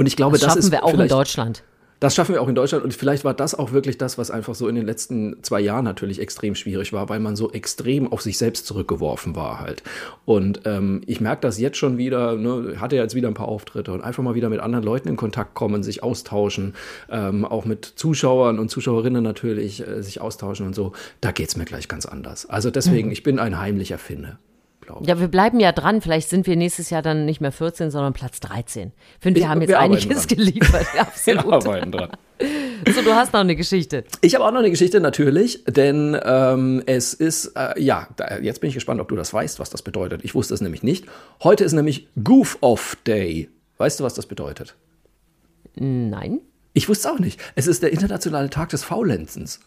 Und 0.00 0.06
ich 0.06 0.16
glaube, 0.16 0.38
das 0.38 0.40
das, 0.40 0.48
schaffen 0.54 0.58
ist 0.60 0.72
wir 0.72 0.82
auch 0.82 0.98
in 0.98 1.08
Deutschland. 1.08 1.62
Das 2.00 2.14
schaffen 2.14 2.34
wir 2.34 2.40
auch 2.40 2.48
in 2.48 2.54
Deutschland 2.54 2.82
und 2.82 2.94
vielleicht 2.94 3.22
war 3.22 3.34
das 3.34 3.54
auch 3.54 3.72
wirklich 3.72 3.98
das, 3.98 4.16
was 4.16 4.30
einfach 4.30 4.54
so 4.54 4.66
in 4.66 4.74
den 4.74 4.86
letzten 4.86 5.42
zwei 5.42 5.60
Jahren 5.60 5.84
natürlich 5.84 6.22
extrem 6.22 6.54
schwierig 6.54 6.94
war, 6.94 7.10
weil 7.10 7.20
man 7.20 7.36
so 7.36 7.52
extrem 7.52 8.10
auf 8.10 8.22
sich 8.22 8.38
selbst 8.38 8.64
zurückgeworfen 8.64 9.36
war 9.36 9.60
halt. 9.60 9.82
Und 10.24 10.62
ähm, 10.64 11.02
ich 11.04 11.20
merke 11.20 11.42
das 11.42 11.60
jetzt 11.60 11.76
schon 11.76 11.98
wieder, 11.98 12.36
ne, 12.36 12.80
hatte 12.80 12.96
jetzt 12.96 13.14
wieder 13.14 13.28
ein 13.28 13.34
paar 13.34 13.48
Auftritte 13.48 13.92
und 13.92 14.00
einfach 14.00 14.22
mal 14.22 14.34
wieder 14.34 14.48
mit 14.48 14.60
anderen 14.60 14.86
Leuten 14.86 15.08
in 15.08 15.16
Kontakt 15.16 15.52
kommen, 15.52 15.82
sich 15.82 16.02
austauschen, 16.02 16.72
ähm, 17.10 17.44
auch 17.44 17.66
mit 17.66 17.84
Zuschauern 17.84 18.58
und 18.58 18.70
Zuschauerinnen 18.70 19.22
natürlich 19.22 19.86
äh, 19.86 20.02
sich 20.02 20.22
austauschen 20.22 20.64
und 20.64 20.74
so. 20.74 20.92
Da 21.20 21.30
geht 21.30 21.50
es 21.50 21.58
mir 21.58 21.66
gleich 21.66 21.88
ganz 21.88 22.06
anders. 22.06 22.48
Also 22.48 22.70
deswegen, 22.70 23.08
mhm. 23.08 23.12
ich 23.12 23.22
bin 23.22 23.38
ein 23.38 23.60
heimlicher 23.60 23.98
Finne 23.98 24.38
glaube 24.90 25.04
ich. 25.04 25.08
Ja, 25.08 25.20
wir 25.20 25.28
bleiben 25.28 25.60
ja 25.60 25.72
dran. 25.72 26.00
Vielleicht 26.00 26.28
sind 26.28 26.46
wir 26.46 26.56
nächstes 26.56 26.90
Jahr 26.90 27.02
dann 27.02 27.24
nicht 27.24 27.40
mehr 27.40 27.52
14, 27.52 27.90
sondern 27.90 28.12
Platz 28.12 28.40
13. 28.40 28.92
Ich 29.16 29.22
finde, 29.22 29.40
wir 29.40 29.48
haben 29.48 29.60
jetzt 29.60 29.70
wir 29.70 29.78
einiges 29.78 30.26
dran. 30.26 30.38
geliefert. 30.38 30.86
Absolut. 30.98 31.44
Wir 31.44 31.52
arbeiten 31.54 31.92
dran. 31.92 32.10
So, 32.94 33.02
du 33.02 33.14
hast 33.14 33.34
noch 33.34 33.40
eine 33.40 33.54
Geschichte. 33.54 34.04
Ich 34.22 34.34
habe 34.34 34.46
auch 34.46 34.50
noch 34.50 34.60
eine 34.60 34.70
Geschichte, 34.70 34.98
natürlich, 34.98 35.62
denn 35.66 36.18
ähm, 36.24 36.82
es 36.86 37.12
ist, 37.12 37.52
äh, 37.54 37.78
ja, 37.78 38.08
da, 38.16 38.38
jetzt 38.38 38.62
bin 38.62 38.68
ich 38.68 38.74
gespannt, 38.74 38.98
ob 38.98 39.08
du 39.08 39.16
das 39.16 39.34
weißt, 39.34 39.58
was 39.58 39.68
das 39.68 39.82
bedeutet. 39.82 40.24
Ich 40.24 40.34
wusste 40.34 40.54
es 40.54 40.62
nämlich 40.62 40.82
nicht. 40.82 41.04
Heute 41.44 41.64
ist 41.64 41.74
nämlich 41.74 42.08
Goof-Off 42.24 42.96
Day. 43.06 43.50
Weißt 43.76 44.00
du, 44.00 44.04
was 44.04 44.14
das 44.14 44.24
bedeutet? 44.24 44.74
Nein. 45.74 46.40
Ich 46.72 46.88
wusste 46.88 47.08
es 47.08 47.14
auch 47.14 47.18
nicht. 47.18 47.40
Es 47.56 47.66
ist 47.66 47.82
der 47.82 47.90
internationale 47.90 48.48
Tag 48.48 48.68
des 48.68 48.84
Faulenzens. 48.84 49.58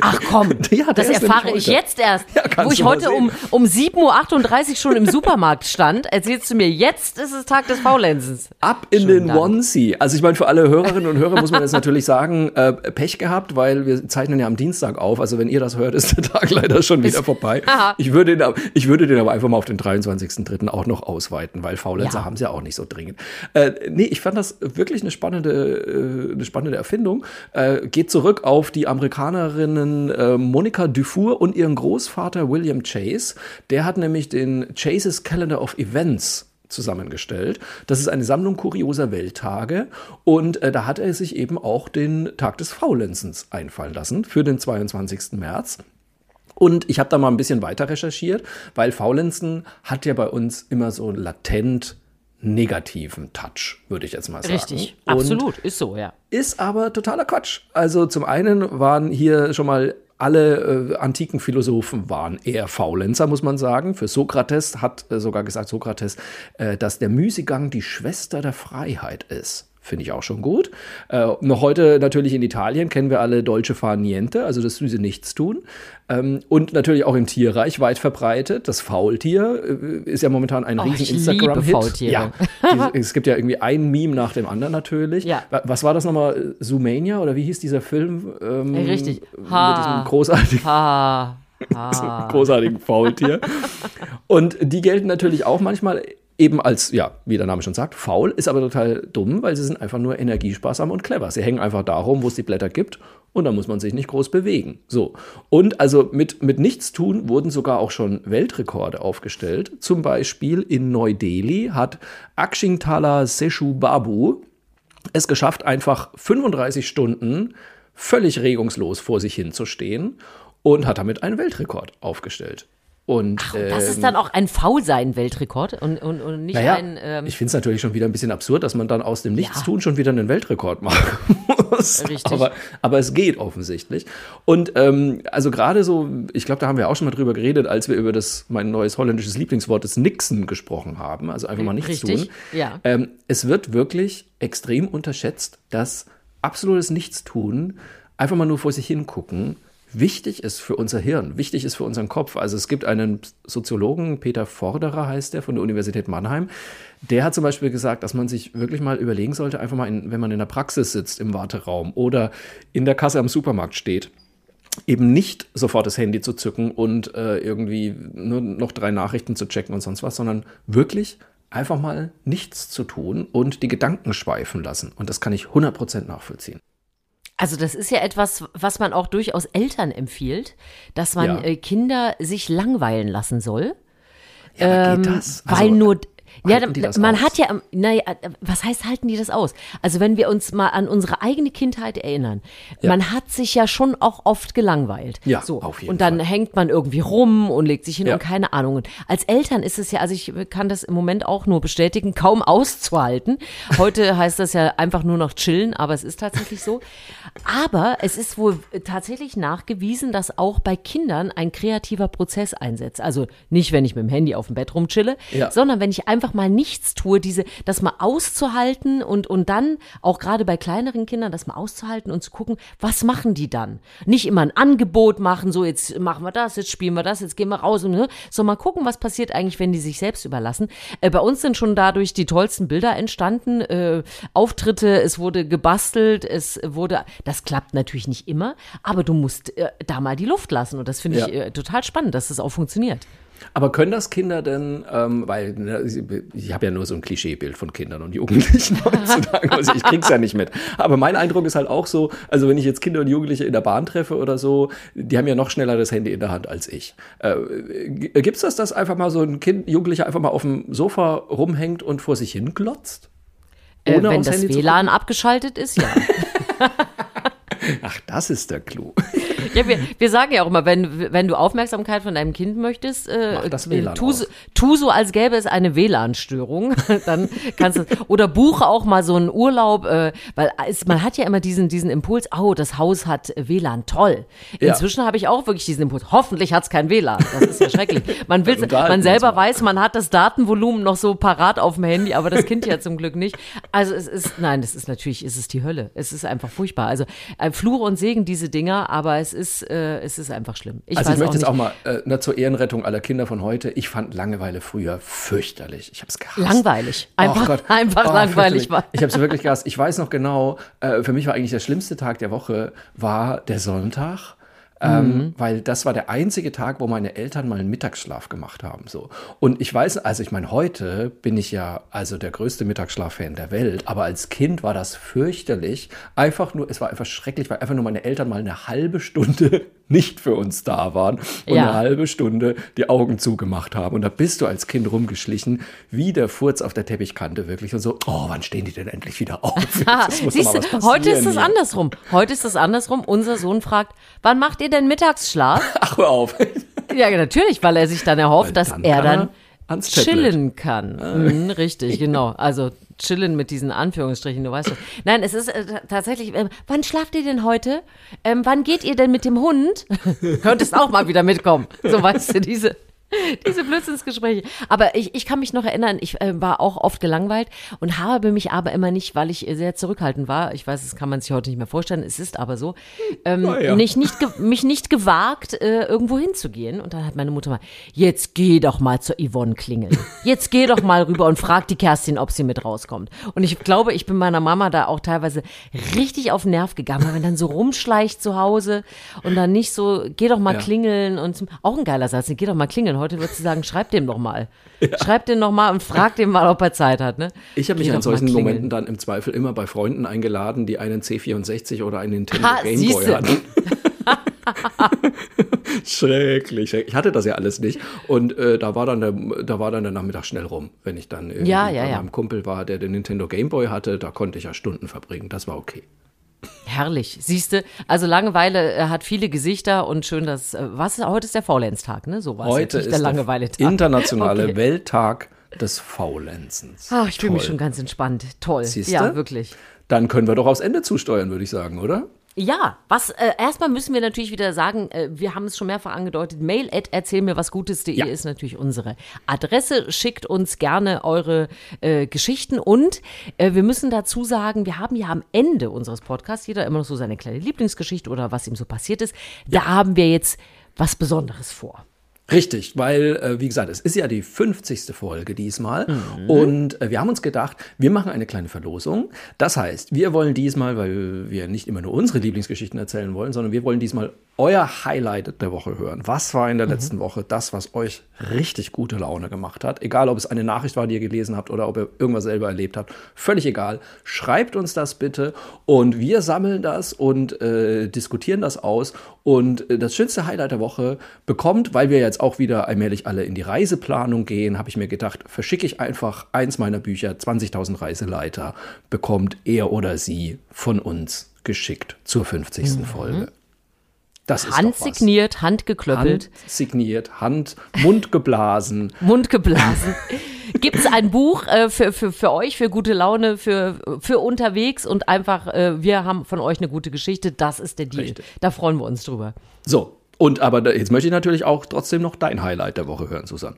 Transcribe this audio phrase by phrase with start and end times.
[0.00, 2.26] Ach komm, ja, das erfahre ich jetzt erst.
[2.34, 6.68] Ja, wo ich heute um, um 7.38 Uhr schon im Supermarkt stand, erzählst du mir,
[6.70, 8.50] jetzt ist es Tag des Faulenzens.
[8.60, 9.36] Ab in Schön den.
[9.36, 9.96] Onesie.
[9.98, 13.18] Also ich meine, für alle Hörerinnen und Hörer muss man jetzt natürlich sagen, äh, Pech
[13.18, 15.20] gehabt, weil wir zeichnen ja am Dienstag auf.
[15.20, 17.62] Also wenn ihr das hört, ist der Tag leider schon wieder vorbei.
[17.96, 20.68] Ich würde, den, ich würde den aber einfach mal auf den 23.03.
[20.68, 22.24] auch noch ausweiten, weil Faulenzer ja.
[22.24, 23.18] haben sie ja auch nicht so dringend.
[23.54, 27.24] Äh, nee, ich fand das wirklich eine spannende, äh, eine spannende Erfindung.
[27.52, 33.34] Äh, geht zurück auf die Amerikanerin Freundinnen äh, Monika Dufour und ihren Großvater William Chase.
[33.70, 37.60] Der hat nämlich den Chase's Calendar of Events zusammengestellt.
[37.86, 39.86] Das ist eine Sammlung kurioser Welttage
[40.24, 44.44] und äh, da hat er sich eben auch den Tag des Faulenzens einfallen lassen für
[44.44, 45.32] den 22.
[45.32, 45.78] März.
[46.54, 48.42] Und ich habe da mal ein bisschen weiter recherchiert,
[48.74, 51.96] weil Faulenzen hat ja bei uns immer so latent
[52.40, 54.54] negativen Touch, würde ich jetzt mal sagen.
[54.54, 56.12] Richtig, Und absolut, ist so, ja.
[56.30, 57.60] Ist aber totaler Quatsch.
[57.72, 63.42] Also zum einen waren hier schon mal alle äh, antiken Philosophen waren eher Faulenzer, muss
[63.42, 63.94] man sagen.
[63.94, 66.16] Für Sokrates hat äh, sogar gesagt Sokrates,
[66.54, 69.67] äh, dass der Müßiggang die Schwester der Freiheit ist.
[69.88, 70.70] Finde ich auch schon gut.
[71.08, 74.98] Äh, noch heute natürlich in Italien kennen wir alle Dolce far niente, also das süße
[74.98, 75.62] Nichtstun.
[76.10, 78.68] Ähm, und natürlich auch im Tierreich weit verbreitet.
[78.68, 82.00] Das Faultier äh, ist ja momentan ein oh, riesen Instagram-Hit.
[82.02, 82.32] Ja,
[82.92, 85.24] es gibt ja irgendwie ein Meme nach dem anderen natürlich.
[85.24, 85.44] Ja.
[85.64, 86.54] Was war das nochmal?
[86.60, 88.34] Zoomania oder wie hieß dieser Film?
[88.42, 89.22] Ähm, Richtig.
[89.50, 89.68] Ha.
[89.70, 90.64] Mit diesem großartigen.
[90.64, 91.38] Ha.
[91.74, 92.28] Ha.
[92.30, 93.40] großartigen Faultier.
[94.28, 96.04] Und die gelten natürlich auch manchmal
[96.38, 99.64] eben als, ja, wie der Name schon sagt, faul, ist aber total dumm, weil sie
[99.64, 101.30] sind einfach nur energiesparsam und clever.
[101.30, 103.00] Sie hängen einfach darum, wo es die Blätter gibt
[103.32, 104.78] und da muss man sich nicht groß bewegen.
[104.86, 105.14] So.
[105.50, 109.72] Und also mit, mit nichts tun wurden sogar auch schon Weltrekorde aufgestellt.
[109.80, 111.98] Zum Beispiel in Neu-Delhi hat
[112.36, 114.42] Akshintala Seshu Babu
[115.12, 117.54] es geschafft, einfach 35 Stunden
[117.94, 120.18] völlig regungslos vor sich hinzustehen
[120.62, 122.68] und hat damit einen Weltrekord aufgestellt.
[123.08, 126.98] Und, Ach, das ähm, ist dann auch ein Faulsein-Weltrekord und, und, und nicht naja, ein.
[127.02, 129.32] Ähm, ich finde es natürlich schon wieder ein bisschen absurd, dass man dann aus dem
[129.32, 129.80] Nichtstun ja.
[129.80, 131.16] schon wieder einen Weltrekord machen
[131.70, 132.06] muss.
[132.06, 132.30] Richtig.
[132.30, 132.50] Aber,
[132.82, 134.04] aber es geht offensichtlich.
[134.44, 137.66] Und ähm, also gerade so, ich glaube, da haben wir auch schon mal drüber geredet,
[137.66, 141.30] als wir über das mein neues holländisches Lieblingswort des Nixen gesprochen haben.
[141.30, 142.26] Also einfach mal nichts Richtig.
[142.26, 142.28] tun.
[142.52, 142.78] Ja.
[142.84, 146.04] Ähm, es wird wirklich extrem unterschätzt, dass
[146.42, 147.78] absolutes Nichtstun,
[148.18, 149.56] einfach mal nur vor sich hingucken,
[149.92, 152.36] wichtig ist für unser Hirn, wichtig ist für unseren Kopf.
[152.36, 156.48] Also es gibt einen Soziologen, Peter Forderer heißt der, von der Universität Mannheim,
[157.00, 160.10] der hat zum Beispiel gesagt, dass man sich wirklich mal überlegen sollte, einfach mal, in,
[160.10, 162.30] wenn man in der Praxis sitzt im Warteraum oder
[162.72, 164.10] in der Kasse am Supermarkt steht,
[164.86, 169.46] eben nicht sofort das Handy zu zücken und äh, irgendwie nur noch drei Nachrichten zu
[169.46, 171.18] checken und sonst was, sondern wirklich
[171.50, 174.92] einfach mal nichts zu tun und die Gedanken schweifen lassen.
[174.94, 176.60] Und das kann ich 100% nachvollziehen.
[177.38, 180.56] Also das ist ja etwas, was man auch durchaus Eltern empfiehlt,
[180.94, 181.42] dass man ja.
[181.42, 183.76] Äh, Kinder sich langweilen lassen soll.
[184.56, 185.44] Ja, ähm, geht das?
[185.46, 186.00] Also, weil nur
[186.46, 186.60] ja,
[186.98, 187.22] man aus?
[187.22, 188.02] hat ja, naja,
[188.40, 189.54] was heißt halten die das aus?
[189.82, 192.42] Also wenn wir uns mal an unsere eigene Kindheit erinnern,
[192.80, 192.88] ja.
[192.88, 195.20] man hat sich ja schon auch oft gelangweilt.
[195.24, 195.62] Ja, so.
[195.62, 196.26] auf jeden Und dann Fall.
[196.26, 198.14] hängt man irgendwie rum und legt sich hin ja.
[198.14, 198.76] und keine Ahnung.
[198.76, 202.14] Und als Eltern ist es ja, also ich kann das im Moment auch nur bestätigen,
[202.14, 203.38] kaum auszuhalten.
[203.78, 206.80] Heute heißt das ja einfach nur noch chillen, aber es ist tatsächlich so.
[207.44, 213.00] Aber es ist wohl tatsächlich nachgewiesen, dass auch bei Kindern ein kreativer Prozess einsetzt.
[213.00, 215.50] Also nicht, wenn ich mit dem Handy auf dem Bett rumchille, ja.
[215.50, 219.78] sondern wenn ich einfach einfach mal nichts tue, diese, das mal auszuhalten und, und dann
[220.02, 223.80] auch gerade bei kleineren Kindern das mal auszuhalten und zu gucken, was machen die dann?
[224.04, 227.36] Nicht immer ein Angebot machen, so jetzt machen wir das, jetzt spielen wir das, jetzt
[227.36, 230.24] gehen wir raus und ne, so mal gucken, was passiert eigentlich, wenn die sich selbst
[230.24, 230.68] überlassen.
[231.00, 234.02] Äh, bei uns sind schon dadurch die tollsten Bilder entstanden, äh,
[234.34, 239.70] Auftritte, es wurde gebastelt, es wurde, das klappt natürlich nicht immer, aber du musst äh,
[239.86, 241.44] da mal die Luft lassen und das finde ich ja.
[241.44, 243.06] äh, total spannend, dass das auch funktioniert.
[243.54, 245.84] Aber können das Kinder denn, ähm, weil ne,
[246.34, 250.08] ich habe ja nur so ein Klischeebild von Kindern und Jugendlichen heutzutage, also ich krieg's
[250.08, 250.50] ja nicht mit.
[250.76, 253.52] Aber mein Eindruck ist halt auch so, also wenn ich jetzt Kinder und Jugendliche in
[253.52, 256.48] der Bahn treffe oder so, die haben ja noch schneller das Handy in der Hand
[256.48, 256.94] als ich.
[257.18, 257.34] Äh,
[257.88, 261.82] gibt's das, dass einfach mal so ein Kind, Jugendlicher einfach mal auf dem Sofa rumhängt
[261.82, 263.10] und vor sich hin glotzt?
[263.84, 265.88] Äh, wenn das Handy WLAN abgeschaltet ist, ja.
[267.82, 268.94] Ach, das ist der Clou.
[269.54, 273.08] Ja, wir, wir sagen ja auch immer, wenn, wenn du Aufmerksamkeit von deinem Kind möchtest,
[273.08, 276.74] äh, das WLAN tu, so- tu so, als gäbe es eine WLAN-Störung.
[277.06, 281.16] Dann kannst du oder buche auch mal so einen Urlaub, äh, weil es, man hat
[281.16, 284.24] ja immer diesen, diesen Impuls, oh, das Haus hat WLAN, toll.
[284.60, 284.68] Ja.
[284.68, 287.18] Inzwischen habe ich auch wirklich diesen Impuls, hoffentlich hat es kein WLAN.
[287.32, 288.02] Das ist ja schrecklich.
[288.26, 292.14] Man, will, man selber weiß, man hat das Datenvolumen noch so parat auf dem Handy,
[292.14, 293.36] aber das Kind ja zum Glück nicht.
[293.72, 295.90] Also es ist, nein, das ist natürlich, es ist die Hölle.
[295.94, 296.86] Es ist einfach furchtbar.
[296.86, 297.04] Also
[297.38, 300.82] äh, Fluch und Segen, diese Dinger, aber es ist, äh, es ist einfach schlimm.
[300.86, 301.50] Ich Also ich möchte auch jetzt nicht.
[301.50, 303.70] auch mal äh, ne, zur Ehrenrettung aller Kinder von heute.
[303.70, 305.90] Ich fand Langeweile früher fürchterlich.
[305.92, 306.38] Ich habe es gehasst.
[306.38, 307.08] Langweilig.
[307.16, 307.64] Ach Einfach, Gott.
[307.68, 308.84] einfach Oh, langweilig war.
[308.92, 309.66] Ich habe es wirklich gehasst.
[309.66, 313.40] Ich weiß noch genau, äh, für mich war eigentlich der schlimmste Tag der Woche, war
[313.42, 314.36] der Sonntag.
[314.80, 315.34] Ähm, Mhm.
[315.36, 318.84] Weil das war der einzige Tag, wo meine Eltern mal einen Mittagsschlaf gemacht haben.
[318.86, 319.08] So.
[319.40, 323.50] Und ich weiß, also ich meine, heute bin ich ja also der größte Mittagsschlaf-Fan der
[323.50, 325.88] Welt, aber als Kind war das fürchterlich.
[326.14, 329.66] Einfach nur, es war einfach schrecklich, weil einfach nur meine Eltern mal eine halbe Stunde
[329.88, 331.62] nicht für uns da waren und Ja.
[331.64, 333.94] eine halbe Stunde die Augen zugemacht haben.
[333.94, 337.72] Und da bist du als Kind rumgeschlichen, wie der Furz auf der Teppichkante wirklich.
[337.74, 339.54] Und so, oh, wann stehen die denn endlich wieder auf?
[340.28, 341.90] Siehst du, heute ist es andersrum.
[342.12, 343.00] Heute ist es andersrum.
[343.04, 345.62] Unser Sohn fragt, wann macht ihr denn Mittagsschlaf?
[345.80, 346.34] Ach, hör auf.
[346.94, 349.28] ja, natürlich, weil er sich dann erhofft, Weil dass dann er dann
[349.68, 350.04] ans Tablet.
[350.14, 350.96] chillen kann.
[350.96, 352.30] Mhm, richtig, genau.
[352.30, 354.78] Also chillen mit diesen Anführungsstrichen, du weißt schon.
[355.04, 357.82] Nein, es ist äh, tatsächlich, äh, wann schlaft ihr denn heute?
[358.24, 359.86] Ähm, wann geht ihr denn mit dem Hund?
[360.42, 361.66] Könntest auch mal wieder mitkommen.
[361.82, 362.76] So weißt du, diese.
[363.46, 364.42] Diese Blödsinnsgespräche.
[364.68, 367.48] Aber ich, ich kann mich noch erinnern, ich äh, war auch oft gelangweilt
[367.80, 371.08] und habe mich aber immer nicht, weil ich sehr zurückhaltend war, ich weiß, das kann
[371.08, 372.74] man sich heute nicht mehr vorstellen, es ist aber so,
[373.24, 373.74] ähm, Naja.
[373.76, 376.80] nicht, nicht mich nicht gewagt, äh, irgendwo hinzugehen.
[376.80, 377.60] Und dann hat meine Mutter mal,
[377.94, 379.96] jetzt geh doch mal zur Yvonne klingeln.
[380.24, 383.10] Jetzt geh doch mal rüber und frag die Kerstin, ob sie mit rauskommt.
[383.34, 385.42] Und ich glaube, ich bin meiner Mama da auch teilweise
[385.96, 388.84] richtig auf den Nerv gegangen, weil man dann so rumschleicht zu Hause
[389.22, 390.60] und dann nicht so, geh doch mal Ja.
[390.60, 392.97] klingeln und auch ein geiler Satz, geh doch mal klingeln.
[392.98, 394.48] Heute würdest du sagen, schreib dem doch mal.
[395.02, 397.18] Schreib dem noch mal und frag dem mal, ob er Zeit hat.
[397.18, 397.32] Ne?
[397.56, 398.32] Ich habe mich an solchen.
[398.32, 402.62] Momenten dann im Zweifel immer bei Freunden eingeladen, die einen C64 oder einen Nintendo Ha,
[402.62, 403.16] Game Boy siehste.
[403.16, 403.40] hatten.
[405.84, 406.74] schrecklich, schrecklich.
[406.74, 407.80] Ich hatte das ja alles nicht.
[408.06, 410.70] Und äh, da, war dann der, da war dann der Nachmittag schnell rum.
[410.84, 411.96] Wenn ich dann irgendwie Ja, ja, bei ja.
[411.96, 415.28] meinem Kumpel war, der den Nintendo Game Boy hatte, da konnte ich ja Stunden verbringen.
[415.28, 415.82] Das war okay.
[416.66, 417.18] Herrlich.
[417.20, 421.42] Siehste, also Langeweile äh, hat viele Gesichter und schön, dass, äh, was, heute ist der
[421.42, 422.22] Faulenztag, ne?
[422.22, 423.60] So war Heute ist der der Langeweile-Tag.
[423.72, 424.56] internationale Okay.
[424.56, 425.28] Welttag
[425.60, 426.88] des Faulenzens.
[426.92, 428.24] Ach, ich fühle mich schon ganz entspannt.
[428.40, 428.64] Toll.
[428.64, 428.92] Siehste?
[428.92, 429.54] Ja, wirklich.
[429.88, 432.06] Dann können wir doch aufs Ende zusteuern, würde ich sagen, oder?
[432.40, 435.92] Ja, was äh, erstmal müssen wir natürlich wieder sagen, äh, wir haben es schon mehrfach
[435.92, 438.06] angedeutet, mail at erzähl mir was Gutes.de Ja.
[438.06, 438.94] ist natürlich unsere
[439.26, 439.90] Adresse.
[439.90, 441.48] Schickt uns gerne eure
[441.80, 443.02] äh, Geschichten und
[443.38, 446.84] äh, wir müssen dazu sagen, wir haben ja am Ende unseres Podcasts jeder immer noch
[446.84, 449.16] so seine kleine Lieblingsgeschichte oder was ihm so passiert ist.
[449.48, 450.38] Da haben wir jetzt
[450.76, 451.84] was Besonderes vor.
[452.30, 454.94] Richtig, weil, äh, wie gesagt, es ist ja die 50.
[454.94, 455.86] Folge diesmal.
[455.88, 456.30] Mhm.
[456.30, 459.10] Und äh, wir haben uns gedacht, wir machen eine kleine Verlosung.
[459.38, 463.52] Das heißt, wir wollen diesmal, weil wir nicht immer nur unsere Lieblingsgeschichten erzählen wollen, sondern
[463.52, 466.02] wir wollen diesmal euer Highlight der Woche hören.
[466.04, 469.82] Was war in der letzten Woche das, was euch richtig gute Laune gemacht hat?
[469.82, 472.46] Egal, ob es eine Nachricht war, die ihr gelesen habt oder ob ihr irgendwas selber
[472.46, 472.94] erlebt habt.
[473.16, 473.80] Völlig egal.
[474.04, 475.34] Schreibt uns das bitte
[475.66, 478.92] und wir sammeln das und äh, diskutieren das aus.
[479.24, 483.24] Und äh, das schönste Highlight der Woche bekommt, weil wir jetzt auch wieder allmählich alle
[483.24, 487.80] in die Reiseplanung gehen, habe ich mir gedacht, verschicke ich einfach eins meiner Bücher, 20.000
[487.80, 488.54] Reiseleiter,
[488.88, 492.86] bekommt er oder sie von uns geschickt zur 50.
[492.86, 493.32] Folge.
[494.28, 494.56] Das ist.
[494.56, 498.92] Handsigniert, handgeklöppelt, Hand signiert, Hand, Mund geblasen.
[499.00, 499.94] Mund geblasen.
[500.60, 504.84] Gibt es ein Buch äh, für, für, für euch, für gute Laune, für, für unterwegs
[504.84, 508.04] und einfach, äh, wir haben von euch eine gute Geschichte, das ist der Deal.
[508.04, 508.24] Richtig.
[508.40, 509.32] Da freuen wir uns drüber.
[509.66, 513.08] So, und aber da, jetzt möchte ich natürlich auch trotzdem noch dein Highlight der Woche
[513.08, 513.56] hören, Susanne.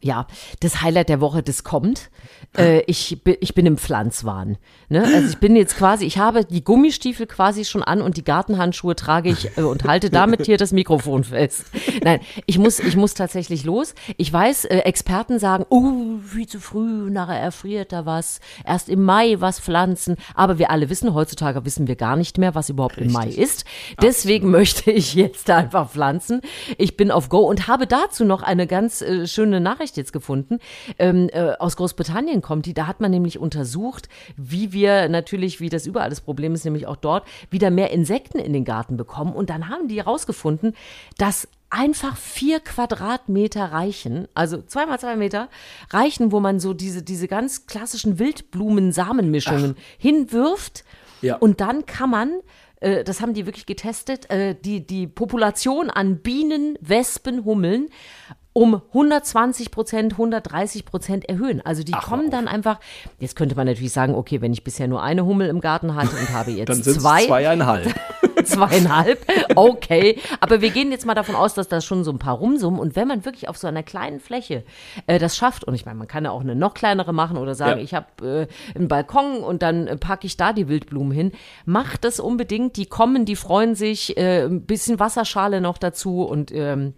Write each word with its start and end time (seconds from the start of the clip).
Ja, 0.00 0.26
das 0.60 0.82
Highlight 0.82 1.08
der 1.08 1.20
Woche, 1.20 1.42
das 1.42 1.64
kommt. 1.64 2.10
Äh, 2.58 2.80
ich, 2.82 3.18
ich 3.40 3.54
bin 3.54 3.64
im 3.64 3.78
Pflanzwahn. 3.78 4.58
Ne? 4.90 5.02
Also 5.02 5.28
ich 5.28 5.38
bin 5.38 5.56
jetzt 5.56 5.76
quasi, 5.76 6.04
ich 6.04 6.18
habe 6.18 6.44
die 6.44 6.62
Gummistiefel 6.62 7.26
quasi 7.26 7.64
schon 7.64 7.82
an 7.82 8.02
und 8.02 8.18
die 8.18 8.24
Gartenhandschuhe 8.24 8.94
trage 8.96 9.30
ich 9.30 9.56
äh, 9.56 9.62
und 9.62 9.84
halte 9.84 10.10
damit 10.10 10.44
hier 10.44 10.58
das 10.58 10.72
Mikrofon 10.72 11.24
fest. 11.24 11.64
Nein, 12.02 12.20
ich 12.44 12.58
muss, 12.58 12.80
ich 12.80 12.96
muss 12.96 13.14
tatsächlich 13.14 13.64
los. 13.64 13.94
Ich 14.18 14.30
weiß, 14.30 14.66
äh, 14.66 14.78
Experten 14.80 15.38
sagen, 15.38 15.64
oh, 15.70 16.18
viel 16.22 16.46
zu 16.46 16.60
früh, 16.60 17.10
nachher 17.10 17.40
erfriert 17.40 17.92
da 17.92 18.04
was. 18.04 18.40
Erst 18.64 18.90
im 18.90 19.02
Mai 19.02 19.36
was 19.40 19.58
pflanzen. 19.58 20.16
Aber 20.34 20.58
wir 20.58 20.70
alle 20.70 20.90
wissen, 20.90 21.14
heutzutage 21.14 21.64
wissen 21.64 21.88
wir 21.88 21.96
gar 21.96 22.16
nicht 22.16 22.36
mehr, 22.36 22.54
was 22.54 22.68
überhaupt 22.68 22.98
im 22.98 23.10
Mai 23.10 23.28
ist. 23.28 23.64
Deswegen 24.02 24.50
möchte 24.50 24.90
ich 24.90 25.14
jetzt 25.14 25.48
einfach 25.48 25.90
pflanzen. 25.90 26.42
Ich 26.76 26.96
bin 26.96 27.10
auf 27.10 27.30
Go 27.30 27.38
und 27.38 27.68
habe 27.68 27.86
dazu 27.86 28.24
noch 28.24 28.42
eine 28.42 28.66
ganz 28.66 29.00
äh, 29.00 29.26
schöne 29.26 29.60
Nachricht 29.60 29.83
jetzt 29.96 30.12
gefunden. 30.12 30.58
Ähm, 30.98 31.28
äh, 31.32 31.52
aus 31.58 31.76
Großbritannien 31.76 32.42
kommt 32.42 32.66
die. 32.66 32.74
Da 32.74 32.86
hat 32.86 33.00
man 33.00 33.10
nämlich 33.10 33.38
untersucht, 33.38 34.08
wie 34.36 34.72
wir 34.72 35.08
natürlich, 35.08 35.60
wie 35.60 35.68
das 35.68 35.86
überall 35.86 36.10
das 36.10 36.20
Problem 36.20 36.54
ist, 36.54 36.64
nämlich 36.64 36.86
auch 36.86 36.96
dort, 36.96 37.26
wieder 37.50 37.70
mehr 37.70 37.90
Insekten 37.90 38.38
in 38.38 38.52
den 38.52 38.64
Garten 38.64 38.96
bekommen. 38.96 39.32
Und 39.32 39.50
dann 39.50 39.68
haben 39.68 39.88
die 39.88 39.98
herausgefunden, 39.98 40.74
dass 41.18 41.48
einfach 41.74 42.16
vier 42.16 42.60
Quadratmeter 42.60 43.64
reichen, 43.64 44.28
also 44.34 44.62
zweimal 44.62 45.00
zwei 45.00 45.16
Meter, 45.16 45.48
reichen, 45.90 46.30
wo 46.30 46.38
man 46.38 46.60
so 46.60 46.72
diese, 46.72 47.02
diese 47.02 47.26
ganz 47.26 47.66
klassischen 47.66 48.18
Wildblumen-Samenmischungen 48.20 49.76
hinwirft. 49.98 50.84
Ja. 51.20 51.36
Und 51.36 51.60
dann 51.60 51.84
kann 51.84 52.10
man, 52.10 52.40
äh, 52.80 53.02
das 53.02 53.20
haben 53.20 53.34
die 53.34 53.46
wirklich 53.46 53.66
getestet, 53.66 54.30
äh, 54.30 54.54
die, 54.54 54.86
die 54.86 55.08
Population 55.08 55.90
an 55.90 56.18
Bienen, 56.18 56.78
Wespen, 56.80 57.44
Hummeln 57.44 57.88
um 58.54 58.80
120 58.92 59.72
Prozent, 59.72 60.12
130 60.12 60.84
Prozent 60.86 61.28
erhöhen. 61.28 61.60
Also 61.66 61.82
die 61.82 61.92
kommen 61.92 62.30
dann 62.30 62.46
einfach, 62.48 62.78
jetzt 63.18 63.34
könnte 63.36 63.56
man 63.56 63.66
natürlich 63.66 63.92
sagen, 63.92 64.14
okay, 64.14 64.40
wenn 64.40 64.52
ich 64.52 64.62
bisher 64.64 64.86
nur 64.88 65.02
eine 65.02 65.26
Hummel 65.26 65.48
im 65.48 65.60
Garten 65.60 65.94
hatte 65.96 66.16
und 66.16 66.32
habe 66.32 66.50
jetzt 66.52 66.68
Dann 66.68 66.82
zwei, 66.82 67.26
zweieinhalb. 67.26 67.92
zweieinhalb, 68.44 69.26
okay. 69.56 70.18
Aber 70.40 70.60
wir 70.60 70.70
gehen 70.70 70.92
jetzt 70.92 71.04
mal 71.04 71.14
davon 71.14 71.34
aus, 71.34 71.54
dass 71.54 71.66
das 71.66 71.84
schon 71.84 72.04
so 72.04 72.12
ein 72.12 72.18
paar 72.20 72.36
rumsummen. 72.36 72.78
Und 72.78 72.94
wenn 72.94 73.08
man 73.08 73.24
wirklich 73.24 73.48
auf 73.48 73.56
so 73.56 73.66
einer 73.66 73.82
kleinen 73.82 74.20
Fläche 74.20 74.64
äh, 75.08 75.18
das 75.18 75.36
schafft, 75.36 75.64
und 75.64 75.74
ich 75.74 75.84
meine, 75.84 75.98
man 75.98 76.06
kann 76.06 76.24
ja 76.24 76.30
auch 76.30 76.42
eine 76.42 76.54
noch 76.54 76.74
kleinere 76.74 77.12
machen 77.12 77.36
oder 77.36 77.56
sagen, 77.56 77.78
Ja. 77.78 77.84
ich 77.84 77.92
habe 77.94 78.48
äh, 78.72 78.76
einen 78.78 78.86
Balkon 78.86 79.38
und 79.38 79.62
dann 79.62 79.88
äh, 79.88 79.96
packe 79.96 80.28
ich 80.28 80.36
da 80.36 80.52
die 80.52 80.68
Wildblumen 80.68 81.12
hin, 81.12 81.32
macht 81.64 82.04
das 82.04 82.20
unbedingt. 82.20 82.76
Die 82.76 82.86
kommen, 82.86 83.24
die 83.24 83.34
freuen 83.36 83.74
sich, 83.74 84.16
äh, 84.16 84.44
ein 84.44 84.62
bisschen 84.64 85.00
Wasserschale 85.00 85.60
noch 85.60 85.76
dazu 85.78 86.22
und 86.22 86.52
ähm, 86.52 86.94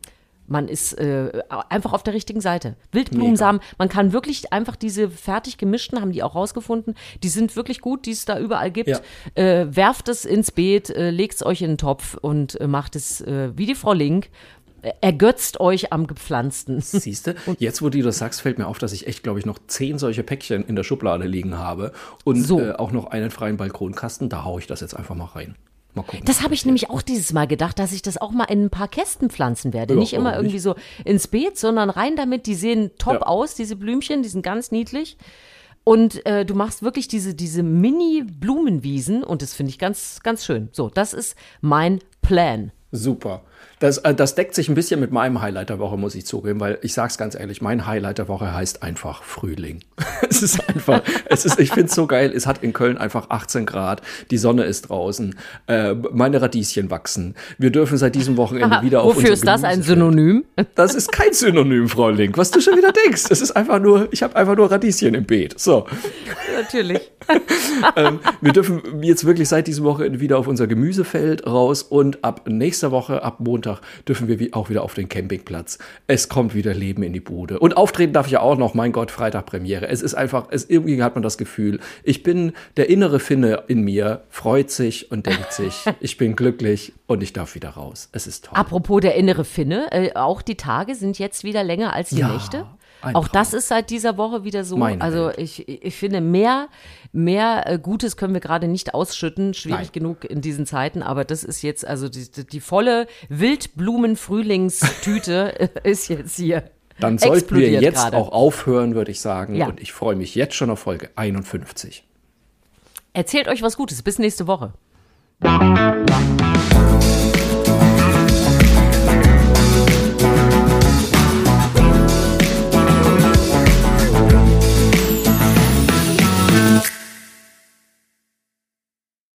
man 0.49 0.69
ist 0.69 0.93
äh, 0.95 1.43
einfach 1.69 1.93
auf 1.93 2.03
der 2.03 2.15
richtigen 2.15 2.41
Seite. 2.41 2.77
Wildblumensamen, 2.93 3.61
man 3.79 3.89
kann 3.89 4.13
wirklich 4.13 4.53
einfach 4.53 4.77
diese 4.77 5.11
fertig 5.11 5.59
gemischten, 5.59 6.01
haben 6.01 6.13
die 6.13 6.23
auch 6.23 6.35
rausgefunden, 6.35 6.95
die 7.23 7.29
sind 7.29 7.57
wirklich 7.57 7.81
gut, 7.81 8.07
die 8.07 8.13
es 8.13 8.25
da 8.25 8.39
überall 8.39 8.71
gibt. 8.71 8.89
Ja. 8.89 9.01
Äh, 9.35 9.75
werft 9.75 10.09
es 10.09 10.25
ins 10.25 10.51
Beet, 10.51 10.91
äh, 10.91 11.11
legt 11.11 11.35
es 11.35 11.45
euch 11.45 11.63
in 11.63 11.73
den 11.73 11.79
Topf 11.79 12.15
und 12.15 12.61
äh, 12.61 12.67
macht 12.67 12.97
es 12.97 13.21
äh, 13.21 13.57
wie 13.57 13.67
die 13.67 13.75
Frau 13.75 13.93
Link. 13.93 14.29
Äh, 14.83 14.93
ergötzt 15.01 15.59
euch 15.61 15.93
am 15.93 16.07
Gepflanzten. 16.07 16.81
Siehst 16.81 17.27
du, 17.27 17.35
jetzt 17.59 17.83
wo 17.83 17.89
du 17.89 18.03
das 18.03 18.19
sagst, 18.19 18.43
fällt 18.43 18.59
mir 18.59 18.67
auf, 18.67 18.79
dass 18.79 18.93
ich 18.93 19.07
echt, 19.07 19.23
glaube 19.23 19.39
ich, 19.39 19.47
noch 19.47 19.59
zehn 19.67 19.99
solche 19.99 20.23
Päckchen 20.23 20.65
in 20.65 20.77
der 20.77 20.85
Schublade 20.85 21.27
liegen 21.27 21.59
habe 21.59 21.93
und 22.25 22.43
So. 22.43 22.61
auch 22.75 22.93
noch 22.93 23.07
einen 23.07 23.31
freien 23.31 23.57
Balkonkasten. 23.57 24.29
Da 24.29 24.45
haue 24.45 24.61
ich 24.61 24.67
das 24.67 24.81
jetzt 24.81 24.95
einfach 24.95 25.15
mal 25.15 25.25
rein. 25.27 25.57
Mal 25.97 26.03
gucken. 26.03 26.25
Das 26.27 26.43
habe 26.43 26.55
ich 26.55 26.65
nämlich 26.65 26.91
auch 26.91 27.03
dieses 27.03 27.33
Mal 27.33 27.47
gedacht, 27.47 27.79
dass 27.79 27.93
ich 27.93 28.03
das 28.03 28.17
auch 28.21 28.31
mal 28.31 28.45
in 28.45 28.65
ein 28.67 28.71
paar 28.71 28.87
Kästen 28.89 29.31
pflanzen 29.31 29.73
werde. 29.73 29.95
Ja, 29.95 30.01
nicht 30.01 30.13
immer 30.13 30.37
irgendwie 30.37 30.59
so 30.59 30.75
ins 31.05 31.27
Beet, 31.27 31.59
sondern 31.59 31.91
rein 31.91 32.15
damit. 32.17 32.47
Die 32.47 32.55
sehen 32.55 32.91
top 32.99 33.15
Ja. 33.15 33.21
aus, 33.23 33.55
diese 33.55 33.77
Blümchen, 33.77 34.23
die 34.23 34.29
sind 34.29 34.43
ganz 34.43 34.71
niedlich. 34.71 35.17
Und 35.85 36.27
äh, 36.27 36.45
du 36.45 36.55
machst 36.55 36.83
wirklich 36.83 37.09
diese, 37.09 37.35
diese 37.35 37.63
Mini-Blumenwiesen 37.63 39.23
und 39.25 39.43
das 39.43 39.55
finde 39.55 39.71
ich 39.71 39.79
ganz, 39.79 40.21
ganz 40.23 40.45
schön. 40.45 40.69
So, 40.73 40.91
das 40.91 41.13
ist 41.13 41.37
mein 41.61 42.01
Plan. 42.23 42.73
Super. 42.93 43.43
Das, 43.79 43.99
äh, 43.99 44.15
das 44.15 44.35
deckt 44.35 44.55
sich 44.55 44.69
ein 44.69 44.75
bisschen 44.75 45.01
mit 45.01 45.13
meinem 45.13 45.43
Highlight 45.43 45.69
der 45.69 45.79
Woche, 45.79 45.99
muss 45.99 46.15
ich 46.15 46.25
zugeben, 46.25 46.61
weil 46.61 46.79
ich 46.81 46.95
sag's 46.95 47.19
ganz 47.19 47.35
ehrlich, 47.35 47.61
mein 47.61 47.87
Highlight 47.87 48.19
der 48.19 48.29
Woche 48.29 48.55
heißt 48.55 48.83
einfach 48.83 49.23
Frühling. 49.23 49.81
es 50.29 50.43
ist 50.43 50.67
einfach, 50.69 51.03
es 51.27 51.45
ist, 51.45 51.61
ich 51.61 51.73
find's 51.73 51.95
so 51.95 52.07
geil. 52.07 52.33
Es 52.35 52.47
hat 52.47 52.63
in 52.63 52.73
Köln 52.73 52.97
einfach 52.97 53.29
18 53.29 53.67
Grad, 53.67 54.01
die 54.31 54.39
Sonne 54.39 54.65
ist 54.65 54.89
draußen, 54.89 55.37
äh, 55.67 55.95
meine 55.95 56.41
Radieschen 56.41 56.91
wachsen. 56.91 57.35
Wir 57.59 57.71
dürfen 57.71 57.99
seit 57.99 58.15
diesem 58.15 58.39
Wochenende 58.39 58.81
wieder 58.81 59.03
auf 59.03 59.17
Wofür 59.17 59.31
ist 59.31 59.47
das 59.47 59.63
ein. 59.63 59.83
Synonym? 59.83 60.45
Das 60.75 60.95
ist 60.95 61.13
kein 61.13 61.35
Synonym, 61.35 61.89
Frau 61.89 62.09
Link, 62.09 62.39
was 62.39 62.51
du 62.51 62.61
schon 62.61 62.79
wieder 62.79 62.93
denkst. 62.93 63.25
Es 63.29 63.43
ist 63.43 63.53
einfach 63.53 63.79
nur, 63.79 64.09
ich 64.11 64.23
habe 64.23 64.37
einfach 64.37 64.57
nur 64.57 64.71
Radieschen 64.71 65.15
im 65.15 65.25
Beet. 65.25 65.59
So. 65.61 65.87
Natürlich. 66.57 67.13
ähm, 67.97 68.21
wir 68.41 68.53
dürfen 68.53 69.03
jetzt 69.03 69.27
wirklich 69.27 69.49
seit 69.49 69.67
diesem 69.67 69.85
Wochenende 69.85 70.21
wieder 70.21 70.39
auf 70.39 70.47
unser 70.47 70.67
Gemüsefeld 70.67 71.47
raus 71.47 71.83
und 71.83 72.25
ab 72.25 72.49
nächster 72.49 72.91
Woche, 72.91 73.23
ab 73.23 73.41
Montag, 73.41 73.56
dürfen 74.07 74.29
wir 74.29 74.49
auch 74.53 74.71
wieder 74.71 74.83
auf 74.83 74.95
den 74.95 75.09
Campingplatz. 75.09 75.79
Es 76.07 76.29
kommt 76.29 76.55
wieder 76.55 76.75
Leben 76.75 77.03
in 77.03 77.13
die 77.13 77.21
Bude. 77.21 77.59
Und 77.59 77.77
auftreten 77.77 78.13
darf 78.13 78.27
ich 78.27 78.33
ja 78.33 78.41
auch 78.41 78.57
noch, 78.57 78.75
mein 78.75 78.93
Gott, 78.93 79.11
Freitag 79.11 79.47
Premiere. 79.47 79.89
Es 79.89 80.03
ist 80.03 80.15
einfach, 80.15 80.49
es, 80.51 80.69
irgendwie 80.69 81.03
hat 81.03 81.15
man 81.15 81.23
das 81.23 81.39
Gefühl, 81.39 81.81
ich 82.03 82.23
bin, 82.23 82.53
der 82.77 82.89
innere 82.89 83.21
Finne 83.21 83.65
in 83.69 83.83
mir 83.83 84.23
freut 84.31 84.71
sich 84.71 85.11
und 85.11 85.27
denkt 85.27 85.53
sich, 85.53 85.85
ich 86.01 86.17
bin 86.17 86.37
glücklich 86.37 86.93
und 87.07 87.23
ich 87.23 87.33
darf 87.33 87.55
wieder 87.55 87.71
raus. 87.71 88.09
Es 88.13 88.27
ist 88.27 88.47
toll. 88.47 88.59
Apropos 88.59 89.01
der 89.01 89.15
innere 89.15 89.45
Finne, 89.45 89.89
äh, 89.93 90.15
auch 90.15 90.43
die 90.43 90.57
Tage 90.57 90.95
sind 90.95 91.19
jetzt 91.19 91.45
wieder 91.45 91.65
länger 91.65 91.93
als 91.93 92.11
die 92.11 92.21
Ja, 92.21 92.29
Nächte. 92.29 92.67
Ein 93.03 93.15
Auch 93.15 93.29
das 93.29 93.51
Traum. 93.51 93.59
ist 93.59 93.69
seit 93.69 93.91
dieser 93.91 94.17
Woche 94.17 94.43
wieder 94.45 94.65
so. 94.65 94.77
Meine 94.77 95.03
also 95.03 95.27
Welt. 95.27 95.39
ich, 95.39 95.69
ich 95.69 95.97
finde, 95.97 96.21
mehr, 96.21 96.69
mehr 97.13 97.65
äh, 97.67 97.79
Gutes 97.79 98.17
können 98.17 98.35
wir 98.35 98.41
gerade 98.41 98.67
nicht 98.69 98.95
ausschütten. 98.95 99.55
Schwierig 99.55 99.79
Nein. 99.79 99.89
genug 99.93 100.25
in 100.25 100.41
diesen 100.41 100.67
Zeiten, 100.67 101.03
aber 101.03 101.25
das 101.25 101.45
ist 101.45 101.63
jetzt, 101.63 101.87
also 101.87 102.09
die, 102.09 102.27
die, 102.47 102.61
volle 102.61 103.07
Wildblumen-Frühlingstüte 103.29 105.71
ist 105.85 106.09
jetzt 106.09 106.37
hier. 106.37 106.65
Dann 106.99 107.19
sollten 107.19 107.57
wir 107.57 107.71
jetzt 107.71 107.97
gerade. 107.97 108.17
auch 108.17 108.33
aufhören, 108.33 108.95
würde 108.95 109.11
ich 109.11 109.21
sagen. 109.21 109.55
Ja. 109.55 109.69
Und 109.69 109.81
ich 109.81 109.93
freue 109.93 110.17
mich 110.17 110.35
jetzt 110.35 110.55
schon 110.55 110.71
auf 110.71 110.79
Folge 110.79 111.11
51. 111.17 112.05
Erzählt 113.13 113.49
euch 113.49 113.61
was 113.63 113.77
Gutes. 113.77 114.03
Bis 114.03 114.19
nächste 114.19 114.47
Woche. 114.47 114.73